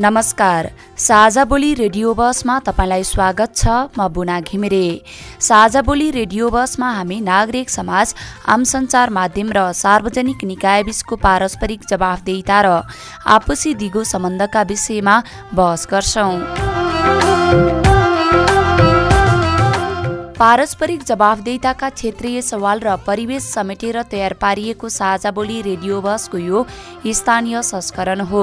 नमस्कार 0.00 0.68
साझा 0.98 1.44
बोली 1.44 1.74
रेडियो 1.74 2.14
बसमा 2.14 2.58
तपाईँलाई 2.66 3.02
स्वागत 3.04 3.54
छ 3.56 3.68
म 3.94 4.08
बुना 4.10 4.40
घिमिरे। 4.42 5.06
साझा 5.40 5.82
बोली 5.86 6.10
रेडियो 6.10 6.50
बसमा 6.50 6.90
हामी 6.90 7.20
नागरिक 7.20 7.70
समाज 7.70 8.14
आम 8.50 8.64
सञ्चार 8.64 9.10
माध्यम 9.14 9.52
र 9.54 9.72
सार्वजनिक 9.72 10.44
निकायबीचको 10.44 11.16
पारस्परिक 11.22 11.80
जवाफदेहिता 11.90 12.60
र 12.66 12.82
आपसी 13.38 13.74
दिगो 13.78 14.04
सम्बन्धका 14.04 14.62
विषयमा 14.66 15.22
बहस 15.54 15.86
गर्छौं। 15.92 17.93
पारस्परिक 20.34 21.02
जवाफदेताका 21.04 21.88
क्षेत्रीय 21.90 22.40
सवाल 22.42 22.80
र 22.80 22.94
परिवेश 23.06 23.42
समेटेर 23.44 24.00
तयार 24.04 24.32
पारिएको 24.34 24.88
साझा 24.88 25.30
बोली 25.30 25.60
रेडियो 25.62 26.00
बसको 26.02 26.38
यो 26.38 26.64
स्थानीय 27.08 27.62
संस्करण 27.62 28.20
हो। 28.26 28.42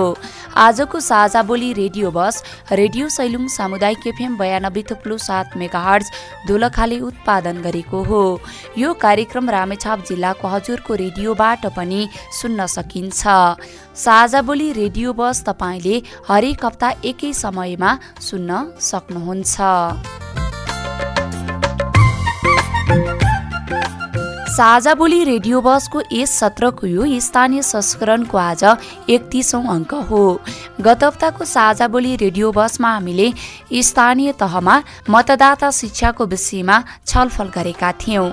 आजको 0.58 1.00
साझा 1.02 1.41
बोली 1.44 1.72
रेडियो 1.73 2.12
बस 2.12 2.44
रेडियो 2.72 3.09
सैलुङ 3.09 3.48
सामुदायिक 3.50 4.08
एफएम 4.08 4.38
बयानब्बे 4.38 4.84
थुप्लो 4.91 5.17
सात 5.20 5.58
मेगाहर्ज 5.58 6.12
दोलखाले 6.48 7.00
उत्पादन 7.02 7.61
गरेको 7.61 8.03
हो। 8.03 8.23
यो 8.78 8.94
कार्यक्रम 9.03 9.50
रामेछाप 9.50 10.05
जिल्लाको 10.08 10.48
हजुरको 10.48 10.95
रेडियोबाट 10.95 11.66
पनि 11.76 12.08
सुन्न 12.39 12.66
सकिन्छ। 12.70 13.22
साझा 13.98 14.42
बोली 14.42 14.72
रेडियो 14.73 15.14
बस 15.14 15.44
तपाईँले 15.44 16.02
हरेक 16.30 16.66
हप्ता 16.66 16.94
एकै 17.03 17.33
समयमा 17.36 17.92
सुन्न 18.22 18.64
सक्नुहुन्छ। 18.80 19.59
साझा 24.52 24.94
बोली 24.94 25.23
रेडियो 25.23 25.59
बसको 25.61 26.02
यस 26.14 26.31
सत्रको 26.39 26.88
यो 26.88 27.20
स्थानीय 27.20 27.61
संस्करणको 27.61 28.38
आज 28.38 28.64
एकतिसौँ 29.09 29.64
अङ्क 29.67 29.94
हो। 30.09 30.23
गत 30.81 31.03
हप्ताको 31.03 31.45
साझा 31.45 31.88
बोली 31.88 32.16
रेडियो 32.16 32.52
बसमा 32.52 32.94
हामीले 32.94 33.31
स्थानीय 33.81 34.31
तहमा 34.39 34.81
मतदाता 35.09 35.72
शिक्षाको 35.72 36.25
विषयमा 36.25 36.83
छलफल 37.08 37.48
गरेका 37.56 37.92
थियौँ। 38.02 38.30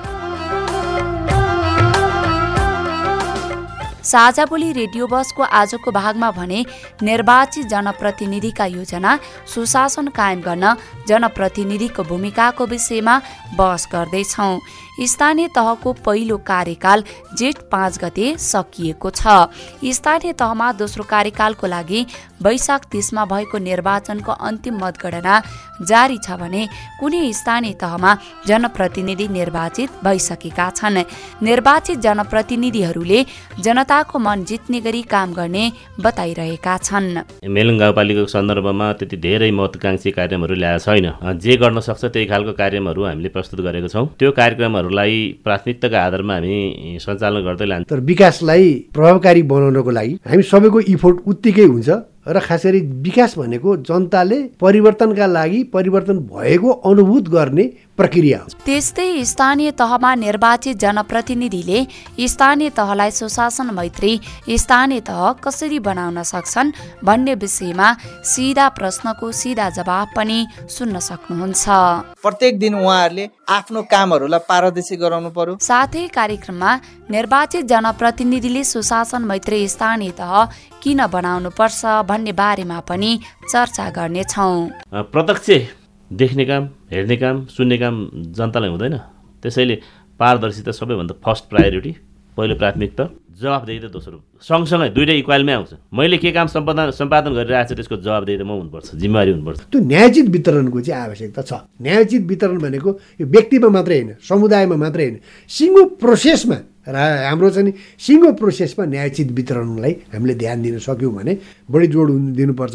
साझा 4.09 4.45
बोली 4.47 4.73
रेडियो 4.73 5.06
बसको 5.06 5.42
आजको 5.42 5.91
भागमा 5.91 6.31
भने 6.31 6.64
निर्वाचित 7.03 7.67
जनप्रतिनिधिका 7.67 8.67
योजना 8.67 9.19
सुशासन 9.55 10.09
कायम 10.17 10.41
गर्न 10.41 10.75
जनप्रतिनिधिको 11.09 12.03
भूमिकाको 12.03 12.67
विषयमा 12.67 13.20
बहस 13.56 13.89
गर्दैछौँ। 13.92 14.59
स्थानीय 15.00 15.48
तहको 15.54 15.92
पहिलो 16.04 16.36
कार्यकाल 16.46 17.04
जेठ 17.38 17.58
पाँच 17.70 17.98
गते 17.98 18.34
सकिएको 18.41 19.10
छ। 19.10 19.48
स्थानीय 19.92 20.32
तहमा 20.34 20.72
दोस्रो 20.74 21.04
कार्यकालको 21.06 21.66
लागि 21.66 22.06
वैशाख 22.42 22.84
तिसमा 22.92 23.24
भएको 23.26 23.58
निर्वाचनको 23.60 24.32
अन्तिम 24.32 24.74
मतगणना 24.78 25.41
जारी 25.82 26.19
छ 26.19 26.38
भने 26.38 26.66
कुनै 27.00 27.32
स्थानीय 27.32 27.72
तहमा 27.80 28.16
जनप्रतिनिधि 28.46 29.28
निर्वाचित 29.28 29.91
भइसकेका 30.04 30.69
छन्। 30.70 30.98
निर्वाचित 31.42 31.98
जनप्रतिनिधिहरूले 31.98 33.25
जनताको 33.60 34.19
मन 34.19 34.44
जित्ने 34.44 34.81
गरी 34.81 35.03
काम 35.04 35.32
गर्ने 35.34 35.64
बताइरहेका 36.00 36.76
छन्। 36.78 37.08
मेलुङ 37.47 37.78
गाउँपालिकाको 37.78 38.26
सन्दर्भमा 38.28 38.92
त्यति 38.98 39.16
धेरै 39.19 39.50
महत्वकाङ्क्षी 39.50 40.10
कार्यक्रमहरू 40.10 40.54
ल्याएको 40.54 40.84
छैन। 40.84 41.38
जे 41.38 41.56
गर्न 41.56 41.81
सक्छ 41.81 42.04
त्यही 42.04 42.26
खालको 42.26 42.53
कार्यक्रमहरू 42.53 43.04
हामीले 43.04 43.28
प्रस्तुत 43.28 43.60
गरेको 43.60 43.88
छौँ। 43.88 44.06
त्यो 44.19 44.31
कार्यक्रमहरू 44.32 44.88
कुराहरूलाई 44.88 45.41
प्राथमिकताको 45.44 45.97
आधारमा 45.97 46.34
हामी 46.34 46.99
सञ्चालन 47.04 47.43
गर्दै 47.44 47.66
लान्छौँ। 47.66 47.88
तर 47.91 48.00
विकासलाई 48.00 48.66
प्रभावकारी 48.94 49.43
बनाउनको 49.43 49.91
लागि 49.91 50.12
हामी 50.25 50.43
सबैको 50.43 50.81
इफोर्ट 50.94 51.16
उत्तिकै 51.28 51.65
हुन्छ 51.65 51.88
र 52.28 52.38
खास 52.41 52.66
गरी 52.66 52.81
विकास 53.04 53.38
भनेको 53.38 53.76
जनताले 53.88 54.38
परिवर्तनका 54.60 55.26
लागि 55.26 55.62
परिवर्तन 55.72 56.19
भएको 56.28 56.69
अनुभूत 56.91 57.28
गर्ने 57.28 57.65
प्रक्रिया। 57.98 58.38
त्यस्तै 58.64 59.09
स्थानीय 59.25 59.70
तहमा 59.75 60.14
निर्वाचित 60.16 60.76
जनप्रतिनिधिले 60.78 61.78
स्थानीय 62.28 62.70
तहलाई 62.70 63.10
सुशासन 63.10 63.70
मैत्री 63.75 64.12
स्थानीय 64.56 65.00
तह 65.09 65.32
कसरी 65.44 65.78
बनाउन 65.81 66.22
सक्छन् 66.22 66.70
भन्ने 67.04 67.34
विषयमा 67.34 67.88
सिधा 68.25 68.69
प्रश्नको 68.78 69.32
सिधा 69.32 69.69
जवाब 69.78 70.06
पनि 70.16 70.38
सुन्न 70.69 70.98
सक्नुहुन्छ। 71.08 71.64
प्रत्येक 72.22 72.58
दिन 72.58 72.75
उहाँहरूले 72.75 73.25
आफ्नो 73.48 73.82
कामहरूलाई 73.91 74.47
पारदर्शी 74.48 74.97
गराउनु 74.97 75.31
पर्यो। 75.31 75.56
साथै 75.60 76.06
कार्यक्रममा 76.14 76.70
निर्वाचित 77.10 77.64
जनप्रतिनिधिले 77.66 78.62
सुशासन 78.64 79.22
मैत्री 79.25 79.58
स्थानीय 79.69 80.10
तह 80.20 80.32
किन 80.82 81.06
बनाउनु 81.08 81.50
पर्छ 81.58 81.81
भन्ने 82.08 82.32
बारेमा 82.32 82.78
पनि 82.88 83.10
चर्चा 83.50 83.91
गर्नेछौँ। 83.91 84.56
प्रत्यक्ष 85.12 85.50
देख्ने 86.10 86.44
काम 86.44 86.62
हेर्ने 86.92 87.16
काम 87.16 87.36
सुन्ने 87.46 87.76
काम 87.78 87.94
जनतालाई 88.32 88.70
हुँदैन। 88.70 88.96
त्यसैले 89.42 89.76
पारदर्शिता 90.20 90.72
सबैभन्दा 90.72 91.14
फर्स्ट 91.24 91.44
प्रायोरिटी 91.50 91.92
पहिलो 92.36 92.54
प्राथमिकता 92.54 93.04
जवाबदेही 93.38 93.78
त 93.78 93.86
दोस्रो। 93.94 94.19
सँगसँगै 94.42 94.91
दुइटै 94.96 95.14
इक्वालमै 95.22 95.52
आउँछ। 95.52 95.72
मैले 95.94 96.19
के 96.19 96.30
काम 96.34 96.46
सम्पादन 96.50 96.91
सम्पादन 96.91 97.30
गरिरहेको 97.38 97.70
छु 97.70 97.74
त्यसको 97.78 97.96
जवाबदेही 98.02 98.38
त 98.38 98.42
म 98.42 98.50
हुनुपर्छ 98.58 98.98
जिम्मेवारी 98.98 99.30
हुनुपर्छ। 99.30 99.58
त्यो 99.70 99.78
न्यायचित 99.78 100.26
वितरणको 100.34 100.78
चाहिँ 100.80 101.02
आवश्यकता 101.06 101.42
छ। 101.46 101.52
न्यायचित 101.78 102.22
वितरण 102.26 102.58
भनेको 102.58 102.90
यो 103.20 103.26
व्यक्तिमा 103.30 103.69
मात्रै 103.69 103.96
होइन 103.98 104.10
समुदायमा 104.19 104.75
मात्रै 104.75 105.04
होइन। 105.06 105.16
सिङ्गो 105.46 105.82
प्रोसेसमा 106.02 106.58
र 106.88 106.96
हाम्रो 107.30 107.48
चाहिँ 107.54 107.72
सिङ्गो 108.00 108.30
प्रोसेसमा 108.42 108.84
न्यायचित 108.90 109.28
वितरणलाई 109.38 109.92
हामीले 110.10 110.34
ध्यान 110.34 110.58
दिन 110.62 110.78
सक्यौँ 110.82 111.14
भने 111.14 111.32
बढी 111.70 111.86
जोड 111.94 112.08
दिनुपर्छ। 112.34 112.75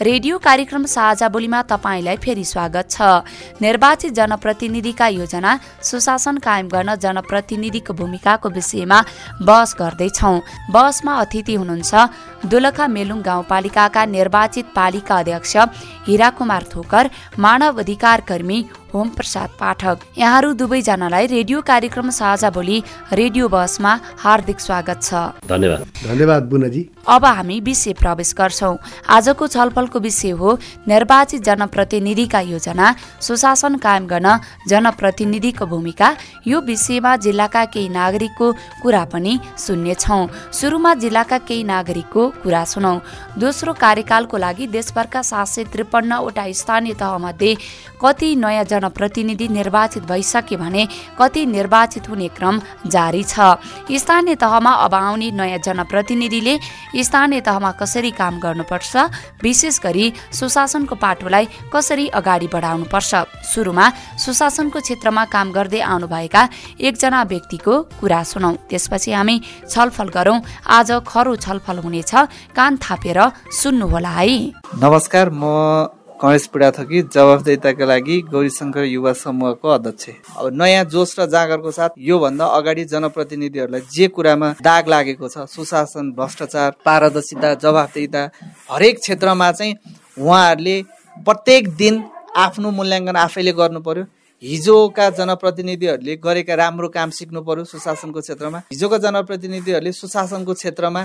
रेडियो 0.00 0.36
कार्यक्रम 0.38 0.84
साझा 0.86 1.28
बोलीमा 1.28 1.60
तपाईँलाई 1.62 2.16
फेरि 2.16 2.44
स्वागत 2.44 2.90
छ। 2.90 3.02
निर्वाचित 3.58 4.12
जनप्रतिनिधिका 4.14 5.06
योजना 5.08 5.58
सुशासन 5.82 6.36
कायम 6.38 6.68
गर्न 6.68 6.94
जनप्रतिनिधिको 6.96 7.92
भूमिकाको 7.92 8.48
विषयमा 8.48 8.98
बहस 9.42 9.74
गर्दैछौ। 9.80 10.32
बहसमा 10.70 11.14
अतिथि 11.16 11.54
हुनुहुन्छ 11.54 12.46
दोलखा 12.46 12.86
मेलुङ 12.88 13.22
गाउँपालिकाका 13.22 14.04
निर्वाचित 14.06 14.66
पालिका 14.70 15.18
अध्यक्ष 15.18 15.56
हिरा 16.06 16.30
कुमार 16.30 16.64
थोकर 16.70 17.10
मानव 17.38 17.80
अधिकार 17.80 18.20
कर्मी 18.20 18.64
होम 18.94 19.08
प्रसाद 19.10 19.50
पाठक। 19.60 19.96
यहाँहरू 20.18 20.52
दुवैजनालाई 20.54 21.26
रेडियो 21.26 21.60
कार्यक्रम 21.62 22.10
साझा 22.14 22.50
बोली 22.50 22.82
रेडियो 23.12 23.48
बसमा 23.48 23.98
हार्दिक 24.18 24.60
स्वागत 24.60 25.02
छ। 25.02 25.14
धन्यवाद। 25.48 25.86
धन्यवाद 26.04 26.48
बुनाजी। 26.48 26.88
अब 27.08 27.24
हामी 27.26 27.58
विषय 27.60 27.92
प्रवेश 27.94 28.34
गर्छौ। 28.38 28.76
आजको 29.08 29.46
छलफलको 29.48 29.98
विषय 29.98 30.30
हो 30.30 30.58
निर्वाचित 30.88 31.42
जनप्रतिनिधिका 31.44 32.40
योजना। 32.42 32.94
सुशासन 33.20 33.76
कायम 33.78 34.06
गर्न 34.06 34.38
जनप्रतिनिधिको 34.68 35.66
भूमिका। 35.66 36.08
यो 36.46 36.60
विषयमा 36.60 37.16
जिल्लाका 37.18 37.64
केही 37.66 37.88
नागरिकको 37.90 38.52
कुरा 38.82 39.04
पनि 39.04 39.38
सुन्नेछौ। 39.58 40.18
सुरुमा 40.52 40.94
जिल्लाका 40.96 41.38
केही 41.40 41.64
नागरिकको 41.64 42.28
कुरा 42.42 42.64
सुनौ। 42.66 42.94
दोस्रो 43.38 43.72
कार्यकालको 43.74 44.36
लागि 44.36 44.66
देशभरका 44.68 45.22
सात 45.22 45.46
सय 45.48 45.64
त्रिपन्नवटा 45.72 46.44
स्थानीय 46.52 46.94
तहमध्ये 46.94 47.56
कति 48.02 48.34
नयाँ 48.36 48.64
जनप्रतिनिधि 48.64 49.48
निर्वाचित 49.48 50.02
भइसके 50.04 50.56
भने 50.56 50.86
कति 51.18 51.44
निर्वाचित 51.46 52.08
हुने 52.08 52.28
क्रम 52.28 52.60
जारी 52.86 53.22
छ। 53.24 53.40
स्थानीय 53.92 54.34
तहमा 54.36 54.72
अब 54.84 54.94
आउने 54.94 55.30
नयाँ 55.30 55.58
जनप्रतिनिधिले 55.58 56.58
स्थानीय 57.04 57.40
तहमा 57.40 57.70
कसरी 57.80 58.10
काम 58.10 58.38
गर्नुपर्छ 58.40 58.96
विशेष 59.42 59.78
गरी 59.80 60.12
सुशासनको 60.32 60.94
पाटोलाई 60.94 61.44
कसरी 61.72 62.06
अगाडि 62.10 62.48
बढाउनुपर्छ। 62.52 63.12
सुरुमा 63.44 63.86
सुशासनको 64.18 64.80
क्षेत्रमा 64.80 65.24
काम 65.24 65.52
गर्दै 65.52 65.80
आउनुभएका 65.80 66.42
एकजना 66.80 67.22
व्यक्तिको 67.22 67.74
कुरा 68.00 68.22
सुनौ। 68.22 68.52
त्यसपछि 68.70 69.12
हामी 69.12 69.36
छलफल 69.68 70.08
गरौँ। 70.08 70.40
आज 70.68 70.90
खरो 71.06 71.36
छलफल 71.36 71.78
हुनेछ। 71.78 72.12
कान 72.56 72.76
थापेर 72.76 73.18
सुन्नुहोला 73.52 74.08
है। 74.08 74.36
नमस्कार 74.76 75.30
म 75.30 75.97
गणेश 76.22 76.46
पुडा 76.52 76.70
थकी 76.76 77.00
जवाफदेताका 77.14 77.86
लागि 77.86 78.16
गौरीशङ्कर 78.32 78.84
युवा 78.84 79.12
समूहको 79.14 79.68
अध्यक्ष। 79.68 80.04
अब 80.34 80.46
नयाँ 80.50 80.84
जोस 80.90 81.14
र 81.18 81.26
जागरको 81.30 81.70
साथ 81.70 81.90
योभन्दा 81.94 82.46
अगाडि 82.58 82.84
जनप्रतिनिधिहरूलाई 82.92 83.82
जे 83.94 84.06
कुरामा 84.10 84.48
दाग 84.58 84.88
लागेको 84.90 85.28
छ 85.30 85.46
सुशासन 85.54 86.10
भ्रष्टाचार 86.18 86.70
पारदर्शिता 86.84 87.54
जवाफदेता 87.62 88.22
हरेक 88.70 88.98
क्षेत्रमा 88.98 89.50
चाहिँ 89.58 89.74
उहाँहरूले 90.18 90.76
प्रत्येक 91.26 91.62
दिन 91.78 92.02
आफ्नो 92.36 92.70
मूल्याङ्कन 92.78 93.16
आफैले 93.16 93.52
गर्नु 93.54 93.80
पर्यो। 93.86 94.04
हिजोका 94.42 95.08
जनप्रतिनिधिहरूले 95.18 96.14
गरेका 96.16 96.54
राम्रो 96.54 96.88
काम 96.88 97.10
सिक्नु 97.10 97.40
पर्यो 97.42 97.64
सुशासनको 97.64 98.20
क्षेत्रमा। 98.20 98.58
हिजोका 98.70 98.98
जनप्रतिनिधिहरूले 98.98 99.92
सुशासनको 99.92 100.54
क्षेत्रमा 100.54 101.02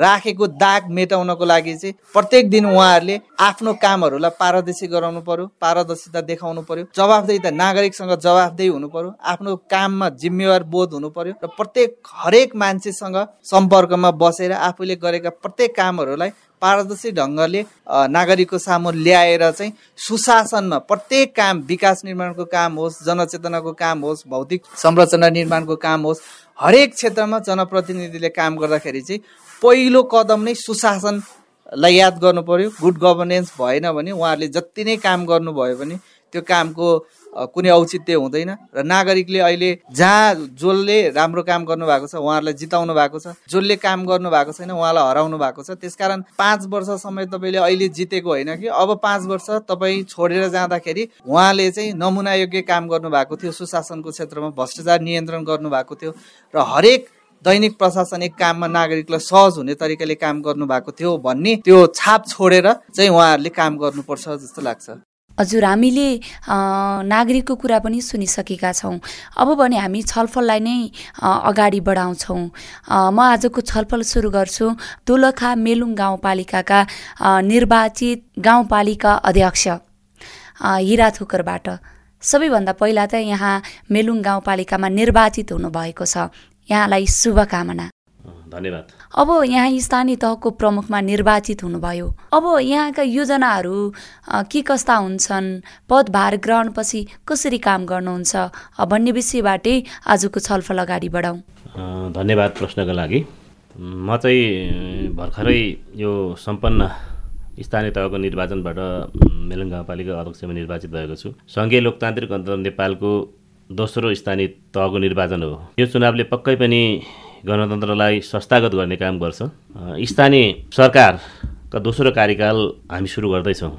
राखेको 0.00 0.46
दाग 0.56 0.88
मेटाउनको 0.88 1.44
लागि 1.44 1.74
चाहिँ 1.76 1.94
प्रत्येक 2.12 2.50
दिन 2.50 2.66
उहाँहरूले 2.66 3.20
आफ्नो 3.40 3.72
कामहरूलाई 3.84 4.30
पारदर्शी 4.40 4.86
गराउनु 4.86 5.20
पर्यो 5.28 5.46
पारदर्शिता 5.60 6.20
देखाउनु 6.24 6.62
पर्यो 6.64 6.84
जवाफदेही 6.96 7.50
नागरिकसँग 7.52 8.16
जवाफदेही 8.18 8.68
हुनु 8.70 8.88
पर्यो 8.88 9.12
आफ्नो 9.28 9.56
काममा 9.70 10.08
जिम्मेवार 10.16 10.62
बोध 10.72 10.92
हुनु 10.94 11.08
पर्यो 11.10 11.34
र 11.44 11.52
प्रत्येक 11.56 11.96
हरेक 12.24 12.56
मान्छेसँग 12.56 13.16
सम्पर्कमा 13.44 14.10
बसेर 14.22 14.52
आफूले 14.52 14.96
गरेका 14.96 15.30
प्रत्येक 15.44 15.76
कामहरूलाई 15.76 16.30
पारदर्शी 16.62 17.10
ढङ्गले 17.12 17.64
नागरिकको 18.16 18.58
सामु 18.58 18.90
ल्याएर 18.96 19.50
चाहिँ 19.50 19.72
सुशासनमा 20.06 20.78
प्रत्येक 20.90 21.34
काम 21.36 21.60
विकास 21.68 22.04
निर्माणको 22.04 22.44
काम 22.54 22.76
होस् 22.78 23.02
जनचेतनाको 23.06 23.72
काम 23.82 24.04
होस् 24.04 24.26
भौतिक 24.28 24.62
संरचना 24.76 25.28
निर्माणको 25.38 25.76
काम 25.76 26.00
होस् 26.06 26.20
हरेक 26.58 26.94
क्षेत्रमा 26.94 27.38
जनप्रतिनिधिले 27.48 28.28
काम 28.28 28.58
गर्दाखेरि 28.58 29.00
चाहिँ 29.00 29.20
पहिलो 29.62 30.02
कदम 30.12 30.40
नै 30.42 30.54
सुशासनलाई 30.56 31.94
याद 31.94 32.18
गर्नु 32.18 32.42
पर्यो। 32.42 32.68
गुड 32.80 32.98
गभर्नेन्स 32.98 33.52
भएन 33.60 33.90
भने 33.92 34.10
उहाँहरूले 34.12 34.48
जति 34.56 34.84
नै 34.84 34.96
काम 35.06 35.26
गर्नुभयो 35.26 35.76
भने 35.76 35.96
त्यो 36.32 36.42
कामको 36.42 36.88
कुनै 37.54 37.70
औचित्य 37.70 38.14
हुँदैन 38.14 38.50
र 38.74 38.82
नागरिकले 38.82 39.38
अहिले 39.38 39.70
जहाँ 39.92 40.34
जसले 40.54 40.96
राम्रो 41.10 41.42
काम 41.42 41.64
गर्नुभएको 41.64 42.06
छ 42.06 42.14
उहाँहरूलाई 42.16 42.54
जिताउनु 42.54 42.94
भएको 42.94 43.18
छ 43.18 43.34
जसले 43.50 43.76
काम 43.76 44.06
गर्नु 44.06 44.30
भएको 44.30 44.52
छैन 44.52 44.70
उहाँलाई 44.70 45.04
हराउनु 45.08 45.38
भएको 45.38 45.62
छ। 45.62 45.78
त्यसकारण 45.78 46.22
पाँच 46.38 46.66
वर्षसम्म 46.66 47.24
तपाईँले 47.30 47.58
अहिले 47.60 47.88
जितेको 47.88 48.28
होइन 48.30 48.56
कि 48.56 48.66
अब 48.66 48.98
पाँच 49.02 49.22
वर्ष 49.26 49.48
तपाईँ 49.70 50.02
छोडेर 50.10 50.48
जाँदाखेरि 50.48 51.08
उहाँले 51.26 51.70
चाहिँ 51.70 51.92
नमुना 51.94 52.34
योग्य 52.34 52.62
काम 52.66 52.88
गर्नुभएको 52.88 53.36
थियो 53.36 53.52
सुशासनको 53.52 54.10
क्षेत्रमा 54.10 54.48
भ्रष्टाचार 54.58 55.00
नियन्त्रण 55.00 55.44
गर्नुभएको 55.44 55.94
थियो 55.94 56.12
र 56.54 56.66
हरेक 56.74 57.08
दैनिक 57.44 57.78
प्रशासनिक 57.78 58.34
काममा 58.36 58.66
नागरिकलाई 58.68 59.20
सहज 59.20 59.56
हुने 59.56 59.74
तरिकाले 59.74 60.14
काम 60.14 60.42
गर्नुभएको 60.42 60.92
थियो 60.92 61.16
भन्ने 61.24 61.54
त्यो 61.64 61.86
छाप 61.94 62.26
छोडेर 62.28 62.72
चाहिँ 62.94 63.10
उहाँहरूले 63.10 63.48
काम 63.48 63.78
गर्नुपर्छ 63.78 64.28
जस्तो 64.28 64.62
लाग्छ। 64.62 64.90
हजुर 65.40 65.64
हामीले 65.64 66.08
नागरिकको 67.08 67.54
कुरा 67.56 67.78
पनि 67.80 68.00
सुनिसकेका 68.04 68.72
छौँ। 68.76 69.00
अब 69.40 69.48
भने 69.56 69.76
हामी 69.80 70.00
छलफललाई 70.04 70.60
नै 70.60 70.78
अगाडि 71.16 71.80
बढाउँछौँ। 71.80 72.42
म 72.92 73.18
आजको 73.18 73.60
छलफल 73.64 74.02
सुरु 74.04 74.30
गर्छु। 74.30 74.66
दोलखा 75.08 75.54
मेलुङ 75.56 75.90
गाउँपालिकाका 75.96 76.80
निर्वाचित 77.42 78.18
गाउँपालिका 78.38 79.12
अध्यक्ष 79.24 79.64
हिरा 80.60 81.08
थोकरबाट। 81.16 81.66
सबैभन्दा 82.22 82.72
पहिला 82.76 83.04
त 83.08 83.24
यहाँ 83.24 83.54
मेलुङ 83.88 84.20
गाउँपालिकामा 84.20 84.88
निर्वाचित 84.92 85.52
हुनुभएको 85.52 86.04
छ। 86.04 86.28
यहाँलाई 86.68 87.06
शुभकामना। 87.08 87.88
धन्यवाद। 88.50 88.84
अब 89.14 89.28
यहाँ 89.46 89.78
स्थानीय 89.78 90.16
तहको 90.16 90.50
प्रमुखमा 90.60 91.00
निर्वाचित 91.00 91.62
हुनुभयो। 91.62 92.06
अब 92.32 92.44
यहाँका 92.60 93.02
योजनाहरू 93.02 93.76
के 94.52 94.62
कस्ता 94.62 94.94
हुन्छन् 94.96 95.48
पदभार 95.88 96.36
ग्रहणपछि 96.44 97.00
कसरी 97.28 97.58
काम 97.58 97.86
गर्नुहुन्छ 97.86 98.36
भन्ने 98.90 99.12
विषयबाटै 99.12 99.76
आजको 100.06 100.40
छलफल 100.40 100.78
अगाडि 100.84 101.08
बढाउँ। 101.08 101.38
धन्यवाद 102.12 102.50
प्रश्नको 102.58 102.92
लागि। 102.92 103.24
म 103.78 104.16
चाहिँ 104.16 105.14
भर्खरै 105.14 105.60
यो 105.96 106.10
सम्पन्न 106.36 106.88
स्थानीय 107.62 107.90
तहको 107.90 108.16
निर्वाचनबाट 108.16 108.78
मेलुङ 109.50 109.68
गाउँपालिका 109.70 110.12
अध्यक्षमा 110.20 110.52
निर्वाचित 110.52 110.90
भएको 110.90 111.14
छु। 111.14 111.28
सङ्घीय 111.46 111.80
लोकतान्त्रिक 111.80 112.30
गणतन्त्र 112.30 112.56
नेपालको 112.66 113.10
दोस्रो 113.70 114.14
स्थानीय 114.14 114.46
तहको 114.74 114.98
निर्वाचन 114.98 115.42
हो। 115.42 115.52
यो 115.78 115.86
चुनावले 115.86 116.24
पक्कै 116.32 116.54
पनि 116.56 116.80
गणतन्त्रलाई 117.46 118.20
संस्थागत 118.22 118.72
गर्ने 118.78 118.96
काम 118.96 119.18
गर्छ। 119.18 119.40
स्थानीय 120.10 120.46
सरकारका 120.76 121.78
दोस्रो 121.78 122.10
कार्यकाल 122.12 122.58
हामी 122.92 123.08
सुरु 123.08 123.28
गर्दैछौँ। 123.32 123.72